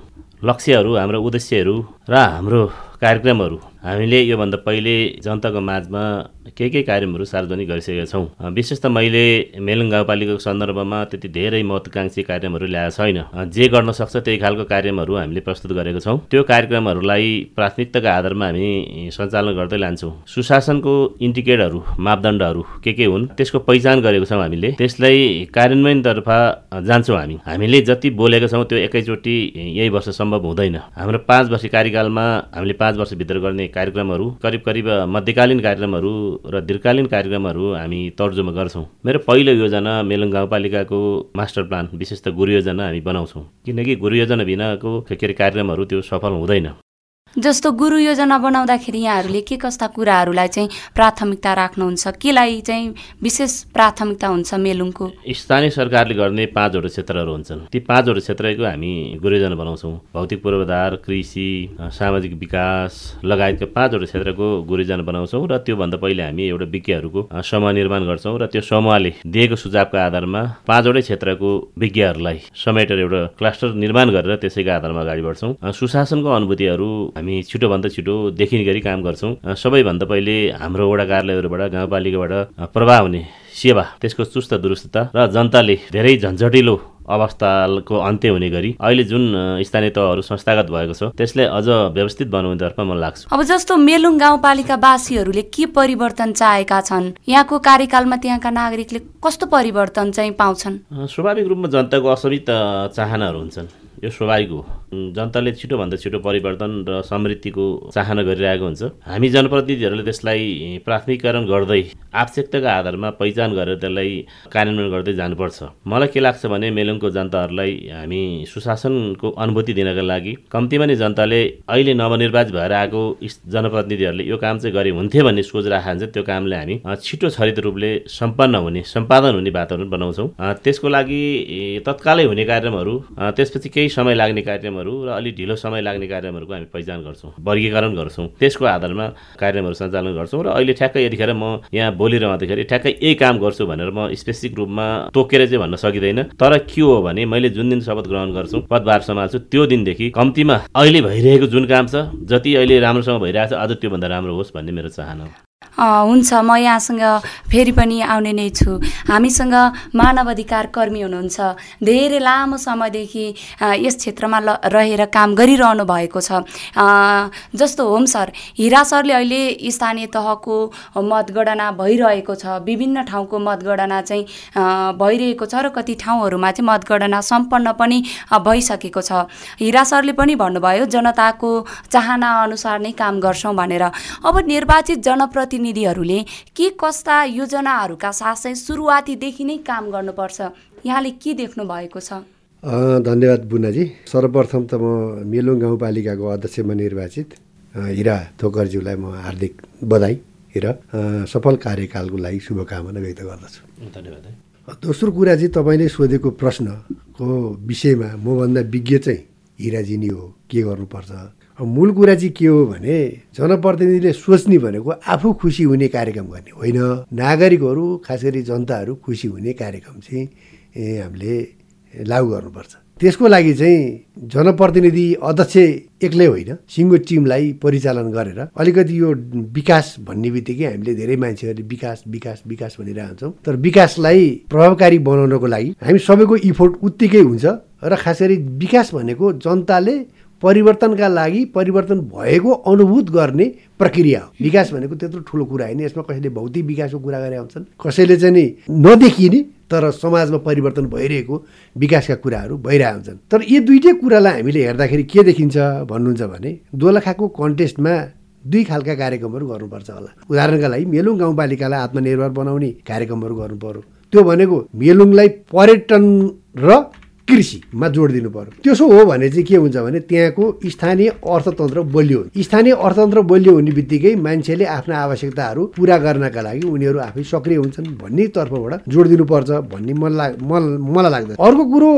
लक्ष्यहरू 0.43 0.91
हाम्रो 0.97 1.19
उद्देश्यहरू 1.21 1.75
र 2.09 2.15
हाम्रो 2.15 2.61
कार्यक्रमहरू 3.01 3.57
हामीले 3.85 4.19
योभन्दा 4.21 4.57
पहिले 4.65 4.95
जनताको 5.23 5.59
माझमा 5.61 6.03
केही 6.41 6.69
केही 6.69 6.83
कार्यक्रमहरू 6.83 7.25
सार्वजनिक 7.25 7.67
गरिसकेका 7.69 8.05
छौँ। 8.05 8.51
विशेष 8.53 8.79
त 8.81 8.85
मैले 8.89 9.25
मेलुङ 9.61 9.89
गाउँपालिकाको 9.89 10.41
सन्दर्भमा 10.41 11.03
त्यति 11.11 11.27
धेरै 11.37 11.61
महत्त्वकाङ्क्षी 11.63 12.21
कार्यक्रमहरू 12.23 12.65
ल्याएको 12.65 12.95
छैन। 12.97 13.49
जे 13.53 13.67
गर्न 13.69 13.91
सक्छ 13.91 14.15
त्यही 14.17 14.37
खालको 14.41 14.63
कार्यक्रमहरू 14.65 15.15
हामीले 15.15 15.41
प्रस्तुत 15.45 15.71
गरेको 15.77 15.99
छौँ। 16.01 16.17
त्यो 16.31 16.41
कार्यक्रमहरूलाई 16.43 17.27
प्राथमिकताको 17.55 18.07
आधारमा 18.07 18.45
हामी 18.45 19.09
सञ्चालन 19.13 19.53
गर्दै 19.53 19.77
लान्छौँ। 19.77 20.13
सुशासनको 20.27 20.93
इन्डिकेटरहरू 21.21 21.79
मापदण्डहरू 22.01 22.61
के 22.83 22.93
के 22.93 23.05
हुन् 23.05 23.27
त्यसको 23.37 23.59
पहिचान 23.69 24.01
गरेको 24.01 24.25
छौँ 24.25 24.41
हामीले। 24.41 24.71
त्यसलाई 24.81 25.45
कार्यान्वयनतर्फ 25.53 26.29
जान्छौँ 26.89 27.17
हामी। 27.17 27.35
हामीले 27.45 27.81
जति 27.85 28.09
बोलेका 28.17 28.47
छौँ 28.49 28.65
त्यो 28.65 28.77
एकैचोटि 28.89 29.35
यही 29.77 29.89
वर्ष 29.89 30.09
सम्भव 30.17 30.45
हुँदैन। 30.47 30.75
हाम्रो 30.97 31.19
पाँच 31.29 31.45
वर्ष 31.53 31.65
कार्यकालमा 31.69 32.25
हामीले 32.57 32.73
पाँच 32.81 32.97
वर्षभित्र 32.97 33.39
गर्ने 33.45 33.67
कार्यक्रमहरू 33.77 34.29
करिब 34.43 34.61
करिब 34.65 34.89
मध्यकालीन 35.15 35.59
कार्यक्रमहरू 35.61 36.11
र 36.45 36.61
दीर्घकालीन 36.61 37.05
कार्यक्रमहरू 37.05 37.73
हामी 37.73 38.01
तर्जुमा 38.19 38.51
गर्छौँ। 38.51 38.85
मेरो 39.05 39.19
पहिलो 39.27 39.51
योजना 39.53 39.93
मेलुङ 40.03 40.29
गाउँपालिकाको 40.31 40.99
मास्टर 41.35 41.63
प्लान 41.63 41.89
विशेष 41.93 42.21
त 42.21 42.27
गुरु 42.39 42.51
योजना 42.51 42.85
हामी 42.85 43.01
बनाउँछौँ। 43.01 43.43
किनकि 43.65 43.95
गुरु 43.95 44.15
योजना 44.15 44.43
बिनाको 44.43 44.99
के 45.09 45.15
अरे 45.15 45.33
कार्यक्रमहरू 45.33 45.85
त्यो 45.85 46.01
सफल 46.01 46.33
हुँदैन। 46.39 46.69
जस्तो 47.39 47.71
गुरु 47.71 47.97
योजना 47.97 48.37
बनाउँदाखेरि 48.37 48.99
यहाँहरूले 48.99 49.41
के 49.41 49.55
कस्ता 49.57 49.87
कुराहरूलाई 49.95 50.47
चाहिँ 50.47 50.69
प्राथमिकता 50.95 51.53
राख्नुहुन्छ? 51.53 52.07
केलाई 52.19 52.59
चाहिँ 52.59 52.93
विशेष 53.23 53.53
प्राथमिकता 53.71 54.27
हुन्छ 54.27 54.53
मेलुङको 54.59 55.05
स्थानीय 55.31 55.69
सरकारले 55.71 56.13
गर्ने 56.13 56.45
पाँचवटा 56.51 56.87
क्षेत्रहरू 56.87 57.31
हुन्छन्। 57.31 57.59
ती 57.71 57.79
पाँचवटा 57.87 58.19
क्षेत्रको 58.19 58.63
हामी 58.67 58.91
गुरु 59.23 59.35
योजना 59.35 59.55
बनाउँछौँ। 59.55 59.93
भौतिक 60.13 60.43
पूर्वाधार 60.43 60.95
कृषि 61.07 61.47
सामाजिक 61.79 62.33
विकास 62.35 62.91
लगायतका 63.23 63.65
पाँचवटा 63.75 64.05
क्षेत्रको 64.11 64.47
गुरु 64.67 64.81
योजना 64.83 65.03
बनाउँछौँ 65.07 65.47
र 65.47 65.57
त्योभन्दा 65.63 65.97
पहिले 66.03 66.23
हामी 66.23 66.43
एउटा 66.51 66.65
विज्ञहरूको 66.67 67.27
समूह 67.31 67.71
निर्माण 67.71 68.01
गर्छौँ 68.11 68.37
र 68.39 68.45
त्यो 68.51 68.61
समूहले 68.61 69.13
दिएको 69.23 69.55
सुझावको 69.55 69.97
आधारमा 69.97 70.41
पाँचवटै 70.67 71.01
क्षेत्रको 71.07 71.49
विज्ञहरूलाई 71.79 72.37
समेटेर 72.65 72.99
एउटा 72.99 73.25
क्लस्टर 73.39 73.73
निर्माण 73.79 74.09
गरेर 74.11 74.35
त्यसैको 74.35 74.71
आधारमा 74.75 75.01
अगाडि 75.01 75.21
बढ्छौँ। 75.21 75.55
सुशासनको 75.71 76.29
अनुभूतिहरू 76.29 76.91
हामी 77.21 77.41
छिटोभन्दा 77.45 77.89
छिटो 77.93 78.13
देखिने 78.33 78.63
गरी 78.65 78.79
काम 78.81 79.01
गर्छौँ। 79.05 79.53
सबैभन्दा 79.53 80.05
पहिले 80.09 80.35
हाम्रो 80.57 80.89
वडा 80.89 81.05
कार्यालयहरूबाट 81.05 81.61
गाउँपालिकाबाट 81.71 82.33
प्रभाव 82.73 83.01
हुने 83.05 83.21
सेवा 83.53 83.83
त्यसको 84.01 84.23
चुस्त 84.25 84.53
दुरुस्तता 84.57 85.01
र 85.13 85.27
जनताले 85.29 85.75
धेरै 85.93 86.17
झन्झटिलो 86.17 86.75
अवस्थाको 87.05 87.95
अन्त्य 87.99 88.29
हुने 88.29 88.49
गरी 88.49 88.69
अहिले 88.79 89.03
जुन 89.03 89.23
स्थानीय 89.61 89.89
तहहरू 89.93 90.21
संस्थागत 90.21 90.67
भएको 90.71 90.93
छ 90.93 91.03
त्यसलाई 91.13 91.45
अझ 91.45 91.67
व्यवस्थित 91.93 92.27
बनाउनेतर्फ 92.33 92.79
मन 92.79 92.97
लाग्छ। 92.97 93.25
अब 93.29 93.41
जस्तो 93.43 93.77
मेलुङ 93.77 94.17
गाउँपालिका 94.17 94.75
वासीहरूले 94.81 95.43
के 95.53 95.65
परिवर्तन 95.77 96.31
चाहेका 96.33 96.81
छन्? 96.81 97.11
यहाँको 97.27 97.59
कार्यकालमा 97.59 98.15
त्यहाँका 98.17 98.49
नागरिकले 98.49 98.99
कस्तो 99.21 99.45
परिवर्तन 99.45 100.11
चाहिँ 100.11 100.31
पाउँछन्? 100.41 100.75
स्वाभाविक 101.05 101.45
रूपमा 101.47 101.67
जनताको 101.69 102.07
असीमित 102.07 102.49
चाहनाहरू 102.95 103.39
हुन्छन्। 103.39 103.80
यो 104.03 104.09
स्वाभाविक 104.09 104.49
हो। 104.49 104.61
जनताले 105.13 105.51
छिटोभन्दा 105.53 105.97
छिटो 106.01 106.19
परिवर्तन 106.19 106.71
र 106.89 107.01
समृद्धिको 107.05 107.65
चाहना 107.93 108.21
गरिरहेको 108.25 108.65
हुन्छ। 108.65 108.81
हामी 109.05 109.27
जनप्रतिनिधिहरूले 109.29 110.03
त्यसलाई 110.03 110.81
प्राथमिकरण 110.85 111.45
गर्दै 111.45 111.81
आवश्यकताको 112.09 112.67
आधारमा 112.67 113.09
पहिचान 113.21 113.53
गरेर 113.53 113.77
त्यसलाई 113.77 114.09
कार्यान्वयन 114.49 114.89
गर्दै 114.89 115.13
जानुपर्छ। 115.21 115.57
मलाई 115.85 116.07
के 116.09 116.19
लाग्छ 116.19 116.45
भने 116.49 116.67
मेलुङको 116.73 117.09
जनताहरूलाई 117.13 117.71
हामी 117.93 118.21
सुशासनको 118.49 119.27
अनुभूति 119.37 119.73
दिनका 119.77 120.01
लागि 120.01 120.33
कम्तीमा 120.49 120.85
नै 120.89 120.95
जनताले 120.97 121.41
अहिले 121.69 121.93
नवनिर्वाचित 121.93 122.53
भएर 122.57 122.73
आएको 122.81 123.01
जनप्रतिनिधिहरूले 123.53 124.23
यो 124.25 124.37
काम 124.41 124.57
चाहिँ 124.65 124.73
गरे 124.73 124.89
हुन्थ्यो 124.97 125.23
भन्ने 125.29 125.43
सोच 125.45 125.65
राखेको 125.69 125.89
हुन्छ 125.91 126.09
त्यो 126.09 126.23
कामले 126.25 126.55
हामी 126.57 126.75
छिटो 127.05 127.29
छरित 127.29 127.59
रूपले 127.69 127.91
सम्पन्न 128.09 128.65
हुने 128.65 128.81
सम्पादन 128.81 129.33
हुने 129.37 129.51
वातावरण 129.53 129.89
बनाउँछौँ। 129.93 130.27
त्यसको 130.65 130.87
लागि 130.89 131.21
तत्कालै 131.85 132.25
हुने 132.25 132.43
कार्यक्रमहरू 132.49 132.93
त्यसपछि 133.37 133.69
केही 133.69 133.89
समय 133.91 134.15
लाग्ने 134.15 134.41
कार्यक्रमहरू 134.41 134.93
र 135.05 135.09
अलिक 135.19 135.35
ढिलो 135.37 135.55
समय 135.55 135.81
लाग्ने 135.81 136.07
कार्यक्रमहरूको 136.07 136.53
हामी 136.53 136.67
पहिचान 136.73 136.99
गर्छौँ 137.03 137.31
वर्गीकरण 137.39 137.93
गर्छौँ। 137.95 138.27
त्यसको 138.39 138.65
आधारमा 138.65 139.05
कार्यक्रमहरू 139.39 139.75
सञ्चालन 139.81 140.13
गर्छौँ 140.15 140.41
र 140.43 140.47
अहिले 140.55 140.73
ठ्याक्कै 140.79 141.05
यतिखेर 141.05 141.33
म 141.33 141.61
यहाँ 141.73 141.91
बोलिरहँदाखेरि 141.95 142.63
ठ्याक्कै 142.71 142.91
यही 143.01 143.15
काम 143.21 143.35
गर्छु 143.43 143.65
भनेर 143.67 143.91
म 143.91 144.07
स्पेसिफिक 144.15 144.57
रूपमा 144.57 144.85
तोकेर 145.13 145.45
चाहिँ 145.45 145.61
भन्न 145.61 145.75
सकिँदैन। 145.75 146.23
तर 146.39 146.57
के 146.65 146.81
हो 146.81 147.01
भने 147.01 147.25
मैले 147.25 147.49
जुन 147.51 147.69
दिन 147.69 147.81
शपथ 147.81 148.07
ग्रहण 148.07 148.31
गर्छु 148.33 148.57
पदभार 148.71 149.01
सम्हाल्छु 149.09 149.39
त्यो 149.51 149.65
दिनदेखि 149.67 150.09
कम्तीमा 150.15 150.55
अहिले 150.75 151.01
भइरहेको 151.01 151.47
जुन 151.53 151.65
काम 151.67 151.85
छ 151.87 152.07
जति 152.31 152.55
अहिले 152.55 152.79
राम्रोसँग 152.79 153.21
भइरहेको 153.21 153.55
छ 153.55 153.59
अझ 153.59 153.71
त्योभन्दा 153.77 154.07
राम्रो 154.07 154.35
होस् 154.35 154.53
भन्ने 154.55 154.71
मेरो 154.71 154.89
चाहना 154.89 155.23
हो। 155.23 155.50
हुन्छ 155.81 156.33
म 156.33 156.55
यहाँसँग 156.57 157.01
फेरि 157.49 157.71
पनि 157.71 158.01
आउने 158.01 158.33
नै 158.33 158.49
छु। 158.49 158.77
हामीसँग 159.09 159.53
मानव 159.95 160.29
अधिकार 160.29 160.65
कर्मी 160.69 161.01
हुनुहुन्छ। 161.01 161.37
धेरै 161.81 162.19
लामो 162.19 162.57
समयदेखि 162.57 163.25
यस 163.81 163.95
क्षेत्रमा 163.97 164.39
ल 164.39 164.49
रहेर 164.69 165.05
काम 165.09 165.35
गरिरहनु 165.35 165.85
भएको 165.85 166.21
छ। 166.21 166.45
जस्तो 167.55 167.87
होम 167.87 168.05
सर 168.05 168.31
हिरा 168.59 168.83
सरले 168.83 169.13
अहिले 169.13 169.41
स्थानीय 169.71 170.05
तहको 170.13 170.55
मतगणना 171.01 171.71
भइरहेको 171.73 172.35
छ। 172.35 172.61
विभिन्न 172.61 173.03
ठाउँको 173.09 173.39
मतगणना 173.39 174.01
चाहिँ 174.01 174.25
भइरहेको 175.01 175.45
छ 175.45 175.53
र 175.65 175.69
कति 175.71 175.95
ठाउँहरूमा 175.97 176.51
चाहिँ 176.51 176.67
मतगणना 176.69 177.21
सम्पन्न 177.21 177.71
पनि 177.73 178.03
भइसकेको 178.29 179.01
छ। 179.01 179.11
हिरा 179.57 179.83
सरले 179.83 180.13
पनि 180.13 180.35
भन्नुभयो 180.35 180.85
जनताको 180.85 181.49
चाहना 181.89 182.29
अनुसार 182.43 182.79
नै 182.79 182.91
काम 182.93 183.19
गर्छौँ 183.19 183.55
भनेर। 183.55 183.83
अब 184.25 184.35
निर्वाचित 184.45 184.99
जनप्रति 185.01 185.50
प्रतिनिधिहरूले 185.51 186.19
के 186.55 186.69
कस्ता 186.79 187.23
योजनाहरूका 187.35 188.11
साथ 188.11 188.35
चाहिँ 188.35 188.55
सुरुवातीदेखि 188.55 189.43
नै 189.43 189.57
काम 189.67 189.91
गर्नुपर्छ? 189.91 190.39
यहाँले 190.87 191.11
के 191.19 191.33
देख्नु 191.35 191.63
भएको 191.67 191.99
छ? 191.99 192.23
धन्यवाद 192.63 193.41
बुनाजी। 193.51 193.83
सर्वप्रथम 194.07 194.63
त 194.71 194.73
म 194.79 195.27
मेलुङ 195.27 195.59
गाउँपालिकाको 195.59 196.25
अध्यक्षमा 196.39 196.73
निर्वाचित। 196.73 197.29
हिरा 197.75 198.15
थोकरज्यूलाई 198.39 198.95
म 198.95 199.11
हार्दिक 199.11 199.53
बधाई 199.83 200.15
र 200.55 200.65
सफल 201.27 201.55
कार्यकालको 201.59 202.17
लागि 202.17 202.39
शुभकामना 202.39 202.99
व्यक्त 203.03 203.21
गर्दछु। 203.27 203.61
धन्यवाद 203.91 204.25
दोस्रो 204.79 205.11
कुरा 205.11 205.35
चाहिँ 205.35 205.51
तपाईँले 205.51 205.87
सोधेको 205.91 206.29
प्रश्नको 206.39 207.27
विषयमा 207.59 208.09
मभन्दा 208.23 208.61
विज्ञ 208.71 208.97
चाहिँ 209.03 209.19
हिराजी 209.59 209.95
नै 209.99 210.09
हो। 210.15 210.23
के 210.47 210.61
गर्नुपर्छ? 210.63 211.11
मूल 211.65 211.91
कुरा 211.93 212.15
चाहिँ 212.15 212.31
के 212.33 212.45
हो 212.45 212.65
भने 212.65 212.97
जनप्रतिनिधिले 213.37 214.11
सोच्ने 214.13 214.57
भनेको 214.57 214.89
आफू 214.91 215.33
खुसी 215.41 215.63
हुने 215.63 215.87
कार्यक्रम 215.87 216.25
गर्ने 216.25 216.51
होइन। 216.57 216.79
नागरिकहरू 217.13 217.85
खास 218.05 218.23
गरी 218.23 218.41
जनताहरू 218.41 218.95
खुसी 219.05 219.27
हुने 219.27 219.53
कार्यक्रम 219.53 219.99
चाहिँ 219.99 220.25
हामीले 221.01 221.35
लागू 222.09 222.29
गर्नुपर्छ। 222.29 222.75
त्यसको 223.01 223.27
लागि 223.27 223.53
चाहिँ 223.53 223.77
जनप्रतिनिधि 224.29 225.05
अध्यक्ष 225.23 225.57
एक्लै 226.05 226.25
होइन 226.25 226.57
सिङ्गो 226.69 226.97
टिमलाई 227.09 227.51
परिचालन 227.57 228.11
गरेर 228.13 228.39
अलिकति 228.53 228.99
यो 228.99 229.09
विकास 229.57 229.95
भन्ने 230.05 230.29
बित्तिकै 230.31 230.65
हामीले 230.65 230.93
धेरै 230.95 231.15
मान्छेहरूले 231.15 231.67
विकास 231.67 232.03
विकास 232.07 232.43
विकास 232.47 232.75
भनिरहन्छौँ 232.79 233.31
तर 233.45 233.55
विकासलाई 233.65 234.29
प्रभावकारी 234.49 234.99
बनाउनको 235.01 235.47
लागि 235.47 235.69
हामी 235.81 235.99
सबैको 235.99 236.35
इफोर्ट 236.51 236.73
उत्तिकै 236.83 237.21
हुन्छ 237.25 237.45
र 237.83 237.95
खास 237.97 238.21
गरी 238.21 238.37
विकास 238.61 238.93
भनेको 238.93 239.33
जनताले 239.41 239.95
परिवर्तनका 240.41 241.07
लागि 241.07 241.43
परिवर्तन 241.55 241.99
भएको 242.09 242.51
अनुभूत 242.51 243.09
गर्ने 243.09 243.45
प्रक्रिया 243.79 244.19
हो। 244.19 244.31
विकास 244.41 244.71
भनेको 244.73 244.95
त्यत्रो 244.95 245.21
ठुलो 245.29 245.45
कुरा 245.45 245.65
होइन। 245.65 245.79
यसमा 245.81 246.03
कसैले 246.03 246.29
भौतिक 246.29 246.65
विकासको 246.65 246.99
कुरा 246.99 247.19
गरे 247.19 247.37
हुन्छन् 247.37 247.65
कसैले 247.77 248.17
चाहिँ 248.17 248.33
नि 248.35 248.45
नदेखिने 248.69 249.39
तर 249.71 249.89
समाजमा 249.93 250.37
परिवर्तन 250.47 250.85
भइरहेको 250.87 251.35
विकासका 251.75 252.15
कुराहरू 252.23 252.57
भइरहेको 252.57 252.95
हुन्छन्। 252.95 253.17
तर 253.31 253.39
यी 253.49 253.59
दुइटै 253.59 253.93
कुरालाई 254.01 254.33
हामीले 254.33 254.65
हेर्दाखेरि 254.65 255.03
के 255.03 255.23
देखिन्छ 255.23 255.57
भन्नुहुन्छ 255.91 256.21
भने 256.33 256.51
दोलखाको 256.75 257.27
कन्टेस्टमा 257.39 257.93
दुई 258.43 258.63
खालका 258.63 258.93
कार्यक्रमहरू 258.95 259.45
गर्नुपर्छ 259.47 259.89
होला। 259.89 260.11
उदाहरणका 260.31 260.67
लागि 260.67 260.85
मेलुङ 260.85 261.17
गाउँपालिकालाई 261.17 261.79
आत्मनिर्भर 261.79 262.29
बनाउने 262.39 262.69
कार्यक्रमहरू 262.89 263.35
गर्नु 263.35 263.57
पर्यो। 263.61 263.81
त्यो 264.13 264.21
भनेको 264.23 264.57
मेलुङलाई 264.75 265.27
पर्यटन 265.53 266.03
र 266.57 266.69
कृषिमा 267.31 267.87
जोड 267.95 268.11
दिनु 268.11 268.29
पर्यो। 268.29 268.61
त्यसो 268.63 268.85
हो 268.91 269.05
भने 269.05 269.29
चाहिँ 269.29 269.43
के 269.47 269.55
हुन्छ 269.55 269.77
भने 269.77 269.99
त्यहाँको 270.09 270.45
स्थानीय 270.69 271.09
अर्थतन्त्र 271.09 271.81
बलियो। 271.95 272.23
स्थानीय 272.37 272.73
अर्थतन्त्र 272.75 273.21
बलियो 273.31 273.53
हुने 273.53 273.71
बित्तिकै 273.71 274.15
मान्छेले 274.25 274.65
आफ्ना 274.77 274.97
आवश्यकताहरू 275.03 275.65
पुरा 275.77 275.97
गर्नका 276.05 276.41
लागि 276.41 276.67
उनीहरू 276.67 276.99
आफै 276.99 277.23
सक्रिय 277.31 277.57
हुन्छन् 277.57 277.87
भन्ने 278.01 278.27
तर्फबाट 278.35 278.89
जोड 278.89 279.07
दिनुपर्छ 279.07 279.49
भन्ने 279.71 279.93
मन 280.01 280.11
लाग 280.19 280.31
मलाई 280.41 281.11
लाग्छ 281.11 281.39
अर्को 281.39 281.63
कुरो 281.71 281.91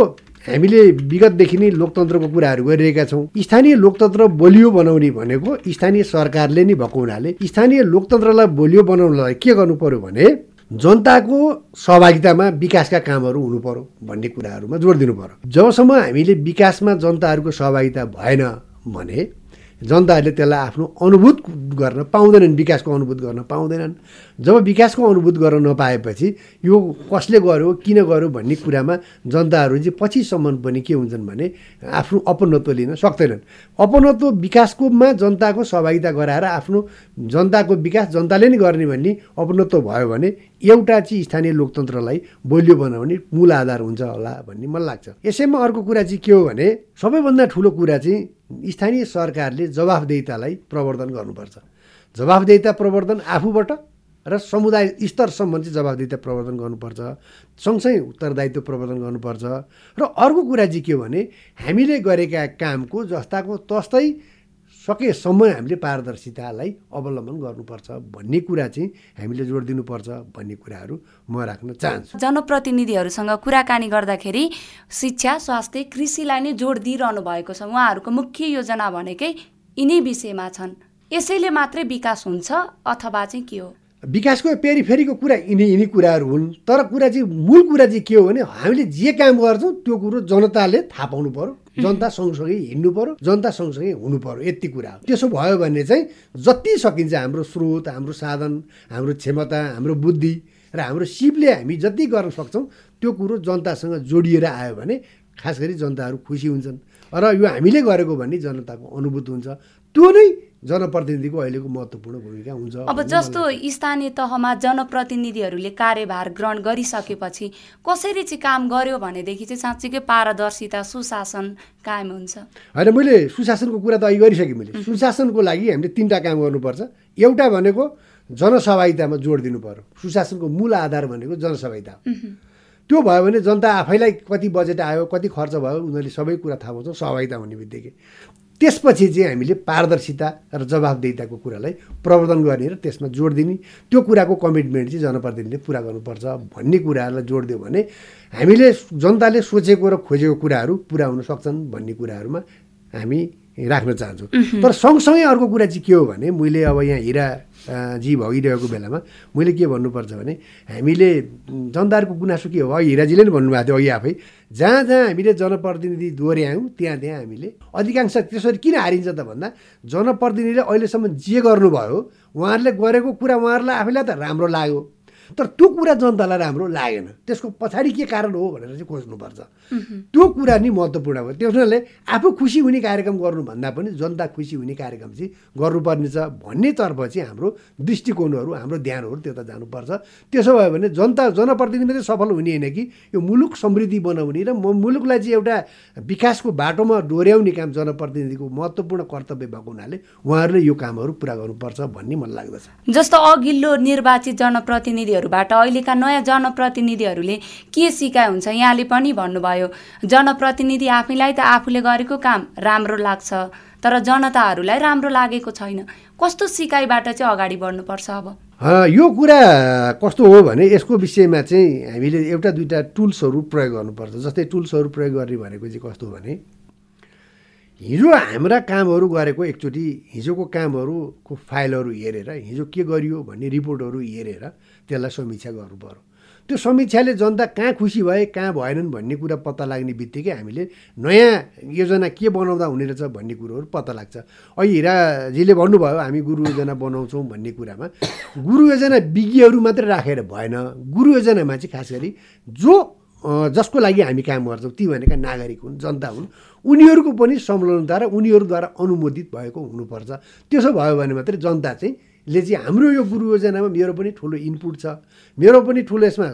हामीले 0.47 0.79
विगतदेखि 1.09 1.57
नै 1.57 1.69
लोकतन्त्रको 1.71 2.27
कुराहरू 2.29 2.63
गरिरहेका 2.63 3.03
छौँ। 3.11 3.23
स्थानीय 3.41 3.75
लोकतन्त्र 3.75 4.27
बलियो 4.41 4.71
बनाउने 4.71 5.09
भनेको 5.17 5.49
स्थानीय 5.71 6.03
सरकारले 6.05 6.63
नै 6.65 6.73
भएको 6.75 6.99
हुनाले 6.99 7.35
स्थानीय 7.43 7.83
लोकतन्त्रलाई 7.83 8.47
बलियो 8.59 8.83
बनाउनलाई 8.83 9.33
के 9.39 9.53
गर्नु 9.55 9.75
पर्यो 9.81 9.99
भने 9.99 10.25
जनताको 10.71 11.39
सहभागितामा 11.77 12.47
विकासका 12.61 12.99
कामहरू 12.99 13.41
हुनु 13.43 13.59
पर्यो 13.59 13.89
भन्ने 14.03 14.27
कुराहरूमा 14.27 14.77
जोड 14.77 14.97
दिनु 14.97 15.13
पर्यो। 15.13 15.49
जबसम्म 15.49 15.93
हामीले 15.93 16.33
विकासमा 16.33 16.93
जनताहरूको 16.93 17.51
सहभागिता 17.51 18.05
भएन 18.05 18.43
भने 18.87 19.27
जनताहरूले 19.83 20.31
त्यसलाई 20.31 20.59
आफ्नो 20.67 20.85
अनुभूत 21.01 21.37
गर्न 21.79 22.03
पाउँदैनन् 22.13 22.55
विकासको 22.55 22.91
अनुभूत 22.93 23.19
गर्न 23.21 23.41
पाउँदैनन्। 23.51 23.93
जब 24.39 24.55
विकासको 24.63 25.03
अनुभूत 25.03 25.37
गर्न 25.37 25.67
नपाएपछि 25.67 26.27
यो 26.63 26.79
कसले 27.13 27.39
गर्यो 27.39 27.73
किन 27.83 28.03
गर्यो 28.03 28.29
भन्ने 28.29 28.55
कुरामा 28.63 28.95
जनताहरू 29.27 29.77
चाहिँ 29.77 29.97
पछिसम्म 29.99 30.55
पनि 30.63 30.81
के 30.81 30.93
हुन्छन् 30.93 31.27
भने 31.27 31.51
आफ्नो 31.91 32.19
अपनत्व 32.27 32.71
लिन 32.71 32.95
सक्दैनन्। 32.95 33.41
अपनत्व 33.79 34.29
विकासकोमा 34.45 35.11
जनताको 35.21 35.63
सहभागिता 35.63 36.11
गराएर 36.11 36.43
आफ्नो 36.43 36.87
जनताको 37.33 37.75
विकास 37.75 38.07
जनताले 38.15 38.49
नै 38.49 38.57
गर्ने 38.57 38.85
भन्ने 38.85 39.11
अपनत्व 39.37 39.81
भयो 39.81 40.07
भने 40.09 40.29
एउटा 40.63 40.99
चाहिँ 40.99 41.23
स्थानीय 41.23 41.51
लोकतन्त्रलाई 41.51 42.21
बलियो 42.47 42.75
बनाउने 42.75 43.15
मूल 43.33 43.51
आधार 43.51 43.81
हुन्छ 43.81 44.01
होला 44.01 44.33
भन्ने 44.47 44.67
मलाई 44.67 44.85
लाग्छ। 44.85 45.07
यसैमा 45.25 45.59
अर्को 45.59 45.81
कुरा 45.83 46.03
चाहिँ 46.03 46.19
के 46.23 46.31
हो 46.31 46.43
भने 46.45 46.67
सबैभन्दा 47.01 47.45
ठुलो 47.51 47.69
कुरा 47.71 47.97
चाहिँ 47.97 48.21
स्थानीय 48.71 49.05
सरकारले 49.05 49.67
जवाफदेहितालाई 49.67 50.53
प्रवर्धन 50.69 51.09
गर्नुपर्छ। 51.09 51.55
जवाफदेहिता 52.17 52.71
प्रवर्धन 52.71 53.19
आफूबाट 53.27 53.71
र 54.25 54.37
समुदाय 54.39 54.87
स्तरसम्म 55.03 55.53
चाहिँ 55.59 55.73
जवाबदेहिता 55.73 56.17
प्रवर्धन 56.17 56.55
गर्नुपर्छ 56.57 56.99
सँगसँगै 57.59 57.99
उत्तरदायित्व 57.99 58.61
प्रवर्धन 58.61 58.97
गर्नुपर्छ। 59.03 59.43
र 59.97 60.01
अर्को 60.03 60.41
कुरा 60.43 60.65
चाहिँ 60.65 60.81
के 60.81 60.93
हो 60.93 60.99
भने 61.01 61.21
हामीले 61.59 61.99
गरेका 61.99 62.45
कामको 62.55 63.03
जस्ताको 63.11 63.57
तस्तै 63.67 64.05
सकेसम्म 64.83 65.43
हामीले 65.47 65.75
पारदर्शितालाई 65.79 66.69
अवलम्बन 66.91 67.35
गर्नुपर्छ 67.39 67.87
भन्ने 68.13 68.39
कुरा 68.47 68.67
चाहिँ 68.67 68.87
हामीले 69.19 69.45
जोड 69.47 69.63
दिनुपर्छ 69.65 70.07
भन्ने 70.35 70.55
कुराहरू 70.59 70.95
म 71.29 71.33
राख्न 71.39 71.73
चाहन्छु। 71.73 72.19
जनप्रतिनिधिहरूसँग 72.19 73.31
कुराकानी 73.43 73.87
गर्दाखेरि 73.87 74.43
शिक्षा 74.91 75.37
स्वास्थ्य 75.39 75.83
कृषिलाई 75.93 76.39
नै 76.43 76.53
जोड 76.59 76.77
दिइरहनु 76.83 77.21
भएको 77.23 77.53
छ। 77.53 77.63
उहाँहरूको 77.63 78.11
मुख्य 78.11 78.43
योजना 78.59 78.89
भनेकै 78.91 79.31
यिनै 79.77 79.99
विषयमा 80.03 80.47
छन्। 80.51 80.75
यसैले 81.11 81.49
मात्रै 81.49 81.83
विकास 81.87 82.27
हुन्छ 82.27 82.51
अथवा 82.83 83.23
चाहिँ 83.25 83.45
के 83.47 83.57
हो? 83.63 83.69
विकासको 84.03 84.55
पेरिफेरीको 84.59 85.13
कुरा 85.15 85.35
यिनी 85.47 85.63
यिनी 85.63 85.85
कुराहरू 85.87 86.27
हुन् 86.27 86.47
तर 86.67 86.83
कुरा 86.91 87.07
चाहिँ 87.09 87.23
मूल 87.23 87.61
कुरा 87.69 87.85
चाहिँ 87.85 88.01
के 88.03 88.15
हो 88.15 88.23
भने 88.27 88.41
हामीले 88.41 88.83
जे 88.91 89.11
काम 89.15 89.39
गर्छौँ 89.39 89.73
त्यो 89.83 89.97
कुरो 89.97 90.21
जनताले 90.27 90.81
थाहा 90.91 91.05
पाउनु 91.07 91.29
पर्यो 91.31 91.55
जनता 91.79 92.09
सँगसँगै 92.09 92.57
हिँड्नु 92.69 92.91
पर्यो 92.91 93.15
जनता 93.23 93.49
सँगसँगै 93.49 93.91
हुनु 93.95 94.17
पर्यो 94.19 94.43
यति 94.43 94.67
कुरा 94.67 94.91
हो। 94.91 94.99
त्यसो 95.07 95.27
भयो 95.27 95.57
भने 95.57 95.83
चाहिँ 95.83 96.03
जति 96.35 96.77
सकिन्छ 96.83 97.13
हाम्रो 97.13 97.43
स्रोत 97.43 97.87
हाम्रो 97.87 98.13
साधन 98.13 98.63
हाम्रो 98.91 99.13
क्षमता 99.23 99.59
हाम्रो 99.73 99.95
बुद्धि 99.95 100.33
र 100.73 100.79
हाम्रो 100.79 101.05
सिपले 101.05 101.51
हामी 101.53 101.75
जति 101.79 102.05
गर्न 102.11 102.29
सक्छौँ 102.29 102.63
त्यो 103.01 103.11
कुरो 103.13 103.37
जनतासँग 103.39 103.95
जोडिएर 104.03 104.45
आयो 104.45 104.75
भने 104.75 104.95
खास 105.39 105.59
गरी 105.59 105.73
जनताहरू 105.73 106.17
खुसी 106.27 106.47
हुन्छन्। 106.47 106.77
र 107.13 107.23
यो 107.39 107.45
हामीले 107.47 107.81
गरेको 107.81 108.15
भन्ने 108.15 108.37
जनताको 108.37 108.85
अनुभूत 108.97 109.29
हुन्छ। 109.29 109.47
त्यो 109.95 110.11
नै 110.11 110.27
जनप्रतिनिधिको 110.63 111.37
अहिलेको 111.37 111.67
महत्त्वपूर्ण 111.67 112.19
भूमिका 112.19 112.53
हुन्छ 112.53 112.75
अब 112.87 113.01
जस्तो 113.03 113.41
स्थानीय 113.71 114.09
तहमा 114.15 114.53
जनप्रतिनिधिहरूले 114.63 115.69
कार्यभार 115.75 116.29
ग्रहण 116.37 116.57
गरिसकेपछि 116.63 117.47
कसरी 117.87 118.23
चाहिँ 118.23 118.41
काम 118.41 118.69
गर्यो 118.69 118.97
भनेदेखि 118.99 119.45
चाहिँ 119.45 119.59
साँच्चीकै 119.59 119.99
पारदर्शिता 120.07 120.81
सुशासन 120.83 121.45
कायम 121.83 122.11
हुन्छ। 122.11 122.37
होइन 122.75 122.89
मैले 122.95 123.17
सुशासनको 123.35 123.79
कुरा 123.79 123.97
त 123.97 124.03
अघि 124.03 124.17
गरिसकेँ 124.23 124.55
मैले। 124.55 124.83
सुशासनको 124.83 125.41
लागि 125.41 125.69
हामीले 125.71 125.89
तिनवटा 125.91 126.19
काम 126.23 126.37
गर्नुपर्छ। 126.41 126.81
एउटा 127.17 127.49
भनेको 127.49 127.83
जनसहभागितामा 128.29 129.15
जोड 129.19 129.41
दिनु 129.41 129.59
पर्यो। 129.59 129.83
सुशासनको 130.01 130.47
मूल 130.47 130.73
आधार 130.73 131.05
भनेको 131.11 131.35
जनसहभागिता 131.43 131.93
त्यो 132.89 133.01
भयो 133.01 133.23
भने 133.23 133.39
जनता 133.39 133.69
आफैलाई 133.83 134.11
कति 134.27 134.49
बजेट 134.49 134.79
आयो 134.81 135.05
कति 135.11 135.27
खर्च 135.27 135.53
भयो 135.55 135.79
उनीहरूले 135.83 136.09
सबै 136.09 136.35
कुरा 136.39 136.55
थाहा 136.63 136.71
पाउँछ 136.73 136.87
सहभागिता 136.99 137.35
हुने 137.35 137.55
बित्तिकै। 137.55 137.91
त्यसपछि 138.61 139.07
चाहिँ 139.13 139.27
हामीले 139.29 139.53
पारदर्शिता 139.67 140.27
र 140.55 140.63
जवाबदेहिताको 140.63 141.35
कुरालाई 141.43 141.73
प्रवर्धन 142.05 142.39
गर्ने 142.43 142.67
र 142.67 142.75
त्यसमा 142.83 143.07
जोड 143.11 143.33
दिने 143.33 143.55
त्यो 143.91 144.01
कुराको 144.07 144.35
कमिटमेन्ट 144.39 144.87
चाहिँ 144.89 145.03
जनप्रतिनिधिले 145.03 145.57
पुरा 145.65 145.79
गर्नुपर्छ 145.81 146.23
भन्ने 146.53 146.77
कुराहरूलाई 146.85 147.23
जोड 147.27 147.43
दियो 147.47 147.59
भने 147.59 147.81
हामीले 148.33 148.67
जनताले 149.03 149.41
सोचेको 149.41 149.85
र 149.89 149.95
खोजेको 150.07 150.35
कुराहरू 150.43 150.73
पुरा 150.89 151.05
हुन 151.05 151.21
सक्छन् 151.27 151.57
भन्ने 151.71 151.93
कुराहरूमा 151.99 152.39
हामी 152.93 153.19
राख्न 153.53 153.93
चाहन्छौँ। 153.93 154.29
तर 154.61 154.71
सँगसँगै 154.73 155.23
अर्को 155.29 155.45
कुरा 155.47 155.65
चाहिँ 155.65 155.83
के 155.85 155.93
हो 155.93 156.05
भने 156.05 156.31
मैले 156.31 156.63
अब 156.63 156.81
यहाँ 156.81 156.99
हिरा 157.05 157.25
जी 157.63 158.15
भइरहेको 158.15 158.67
बेलामा। 158.67 158.99
मैले 159.35 159.51
के 159.53 159.67
भन्नुपर्छ 159.67 160.11
भने 160.13 160.33
हामीले 160.67 161.09
जनताहरूको 161.71 162.13
गुनासो 162.13 162.49
के 162.49 162.59
हो? 162.59 162.71
अघि 162.71 162.89
हिराजीले 162.89 163.23
नि 163.23 163.31
भन्नुभएको 163.31 163.65
थियो 163.67 163.75
अघि 163.75 163.87
आफै। 163.87 164.11
जहाँ 164.51 164.83
जहाँ 164.83 165.07
हामीले 165.07 165.33
जनप्रतिनिधि 165.33 166.09
दोहोऱ्यायौँ 166.19 166.67
त्यहाँ 166.77 166.97
त्यहाँ 166.99 167.17
हामीले 167.19 167.47
अधिकांश 167.75 168.17
त्यसरी 168.29 168.57
किन 168.63 168.75
हारिन्छ 168.75 169.07
त 169.07 169.19
भन्दा 169.23 169.47
जनप्रतिनिधिले 169.83 170.61
अहिलेसम्म 170.61 171.07
जे 171.15 171.39
गर्नुभयो 171.41 171.97
उहाँहरूले 172.35 172.71
गरेको 172.83 173.11
कुरा 173.21 173.35
उहाँहरूलाई 173.35 173.75
आफैलाई 173.79 174.03
त 174.03 174.09
राम्रो 174.19 174.47
लाग्यो। 174.47 174.81
तर 175.33 175.45
त्यो 175.57 175.67
कुरा 175.67 175.93
जनतालाई 175.93 176.37
राम्रो 176.37 176.67
लागेन। 176.67 177.07
त्यसको 177.27 177.49
पछाडि 177.61 177.91
के 177.91 178.05
कारण 178.05 178.33
हो 178.33 178.49
भनेर 178.51 178.69
चाहिँ 178.77 178.85
खोज्नुपर्छ। 178.85 179.39
त्यो 180.13 180.23
कुरा 180.33 180.57
नि 180.57 180.69
महत्त्वपूर्ण 180.69 181.17
हो। 181.19 181.33
त्यस 181.33 181.53
हुनाले 181.53 181.77
आफू 182.05 182.31
खुसी 182.37 182.59
हुने 182.59 182.79
कार्यक्रम 182.79 183.17
गर्नुभन्दा 183.17 183.69
पनि 183.73 183.89
जनता 183.97 184.25
खुसी 184.35 184.55
हुने 184.55 184.75
कार्यक्रम 184.75 185.11
चाहिँ 185.13 185.29
गर्नुपर्ने 185.57 186.07
छ 186.09 186.17
भन्नेतर्फ 186.43 186.99
चाहिँ 187.03 187.27
हाम्रो 187.27 187.47
दृष्टिकोणहरू 187.81 188.51
हाम्रो 188.53 188.77
ध्यानहरू 188.77 189.15
त्यता 189.23 189.43
जानुपर्छ। 189.43 189.89
त्यसो 190.31 190.51
भयो 190.53 190.69
भने 190.71 190.89
जनता 190.89 191.29
जनप्रतिनिधि 191.33 191.85
मात्रै 191.85 192.03
सफल 192.03 192.29
हुने 192.37 192.51
होइन 192.53 192.69
कि? 192.69 192.83
यो 193.15 193.19
मुलुक 193.21 193.55
समृद्धि 193.57 193.99
बनाउने 193.99 194.43
र 194.43 194.53
म 194.53 194.75
मुलुकलाई 194.77 195.19
चाहिँ 195.19 195.33
एउटा 195.33 195.55
विकासको 195.97 196.51
बाटोमा 196.51 196.99
डोर्याउने 197.09 197.51
काम 197.51 197.71
जनप्रतिनिधिको 197.71 198.45
महत्त्वपूर्ण 198.49 199.03
कर्तव्य 199.09 199.45
भएको 199.47 199.71
हुनाले 199.71 199.97
उहाँहरूले 200.25 200.61
यो 200.61 200.73
कामहरू 200.73 201.11
पुरा 201.17 201.35
गर्नुपर्छ 201.35 201.79
भन्ने 201.95 202.15
मलाई 202.15 202.35
लाग्दछ। 202.35 202.93
जस्तो 202.93 203.17
अघिल्लो 203.31 203.75
निर्वाचित 203.81 204.41
जनप्रतिनिधिहरूबाट 205.23 205.53
अहिलेका 205.53 205.93
नयाँ 205.93 206.21
जनप्रतिनिधिहरूले 206.21 207.35
के 207.73 207.91
सिकाइ 207.91 208.27
हुन्छ 208.29 208.47
यहाँले 208.47 208.83
पनि 208.83 209.13
भन्नुभयो। 209.13 209.67
जनप्रतिनिधि 210.05 210.87
आफैलाई 210.87 211.33
त 211.33 211.39
आफूले 211.39 211.81
गरेको 211.81 212.17
काम 212.17 212.41
राम्रो 212.59 212.97
लाग्छ 212.97 213.33
तर 213.83 213.99
जनताहरूलाई 213.99 214.79
राम्रो 214.79 215.09
लागेको 215.09 215.51
छैन। 215.51 215.85
कस्तो 216.19 216.47
सिकाइबाट 216.47 217.07
चाहिँ 217.09 217.31
अगाडि 217.31 217.55
बढ्नुपर्छ 217.55 218.09
अब? 218.09 218.27
यो 218.89 219.09
कुरा 219.11 219.39
कस्तो 220.03 220.23
हो 220.23 220.41
भने 220.43 220.63
यसको 220.73 220.97
विषयमा 220.97 221.41
चाहिँ 221.41 221.91
हामीले 221.91 222.19
एउटा 222.31 222.51
दुइटा 222.51 222.81
टुल्सहरू 222.95 223.41
प्रयोग 223.51 223.71
गर्नुपर्छ। 223.75 224.13
जस्तै 224.23 224.43
टुल्सहरू 224.51 224.89
प्रयोग 224.89 225.13
गर्ने 225.15 225.37
भनेको 225.37 225.67
चाहिँ 225.67 225.83
कस्तो 225.83 226.07
भने 226.11 226.33
हिजो 227.81 228.07
हाम्रा 228.07 228.59
कामहरू 228.63 229.07
गरेको 229.09 229.43
एकचोटि 229.43 229.85
हिजोको 230.13 230.45
कामहरूको 230.55 231.35
फाइलहरू 231.49 231.91
हेरेर 231.91 232.29
हिजो 232.31 232.65
के 232.71 232.83
गरियो 232.87 233.23
भन्ने 233.27 233.49
रिपोर्टहरू 233.49 233.99
हेरेर 233.99 234.43
त्यसलाई 234.89 235.11
समीक्षा 235.11 235.51
गर्नु 235.51 235.77
पर्यो। 235.77 236.01
त्यो 236.49 236.57
समीक्षाले 236.59 237.13
जनता 237.15 237.45
कहाँ 237.55 237.73
खुसी 237.79 238.01
भए 238.03 238.25
कहाँ 238.35 238.53
भएनन् 238.53 238.91
भन्ने 238.91 239.15
कुरा 239.15 239.35
पत्ता 239.47 239.63
लाग्ने 239.63 239.93
बित्तिकै 239.95 240.31
हामीले 240.31 240.63
नयाँ 240.99 241.71
योजना 241.71 242.07
के 242.11 242.29
बनाउँदा 242.29 242.65
हुने 242.67 242.85
रहेछ 242.85 243.01
भन्ने 243.15 243.33
कुरोहरू 243.39 243.65
पत्ता 243.71 243.93
लाग्छ। 243.93 244.15
अहिले 244.57 244.75
हिराजीले 244.75 245.53
भन्नुभयो 245.55 245.99
हामी 246.03 246.21
गुरु 246.21 246.43
योजना 246.43 246.73
बनाउँछौँ 246.75 247.23
भन्ने 247.31 247.51
कुरामा। 247.55 247.87
गुरु 248.43 248.63
योजना 248.69 248.97
विज्ञहरू 249.15 249.59
मात्रै 249.61 249.87
राखेर 249.87 250.21
भएन। 250.27 250.55
गुरु 250.91 251.09
योजनामा 251.13 251.55
चाहिँ 251.57 251.71
खास 251.71 251.91
गरी 251.95 252.09
जो 252.47 252.75
जसको 253.23 253.79
लागि 253.79 254.01
हामी 254.03 254.21
काम 254.21 254.43
गर्छौँ 254.43 254.71
ती 254.75 254.87
भनेका 254.87 255.15
नागरिक 255.15 255.59
हुन् 255.63 255.79
जनता 255.79 256.07
हुन् 256.11 256.27
उनीहरूको 256.65 257.11
पनि 257.15 257.39
संलग्नता 257.39 257.97
र 257.97 258.03
उनीहरूद्वारा 258.11 258.67
अनुमोदित 258.83 259.31
भएको 259.31 259.59
हुनुपर्छ। 259.63 260.09
त्यसो 260.51 260.71
भयो 260.75 260.95
भने 260.99 261.13
मात्रै 261.15 261.37
जनता 261.39 261.73
चाहिँ 261.73 261.95
ले 262.27 262.41
चाहिँ 262.41 262.65
हाम्रो 262.65 262.91
यो 262.91 263.03
गुरु 263.03 263.25
योजनामा 263.35 263.67
मेरो 263.67 263.93
पनि 263.93 264.11
ठुलो 264.15 264.37
इनपुट 264.37 264.75
छ। 264.79 264.85
मेरो 265.37 265.59
पनि 265.67 265.81
ठुलो 265.83 266.05
यसमा 266.07 266.27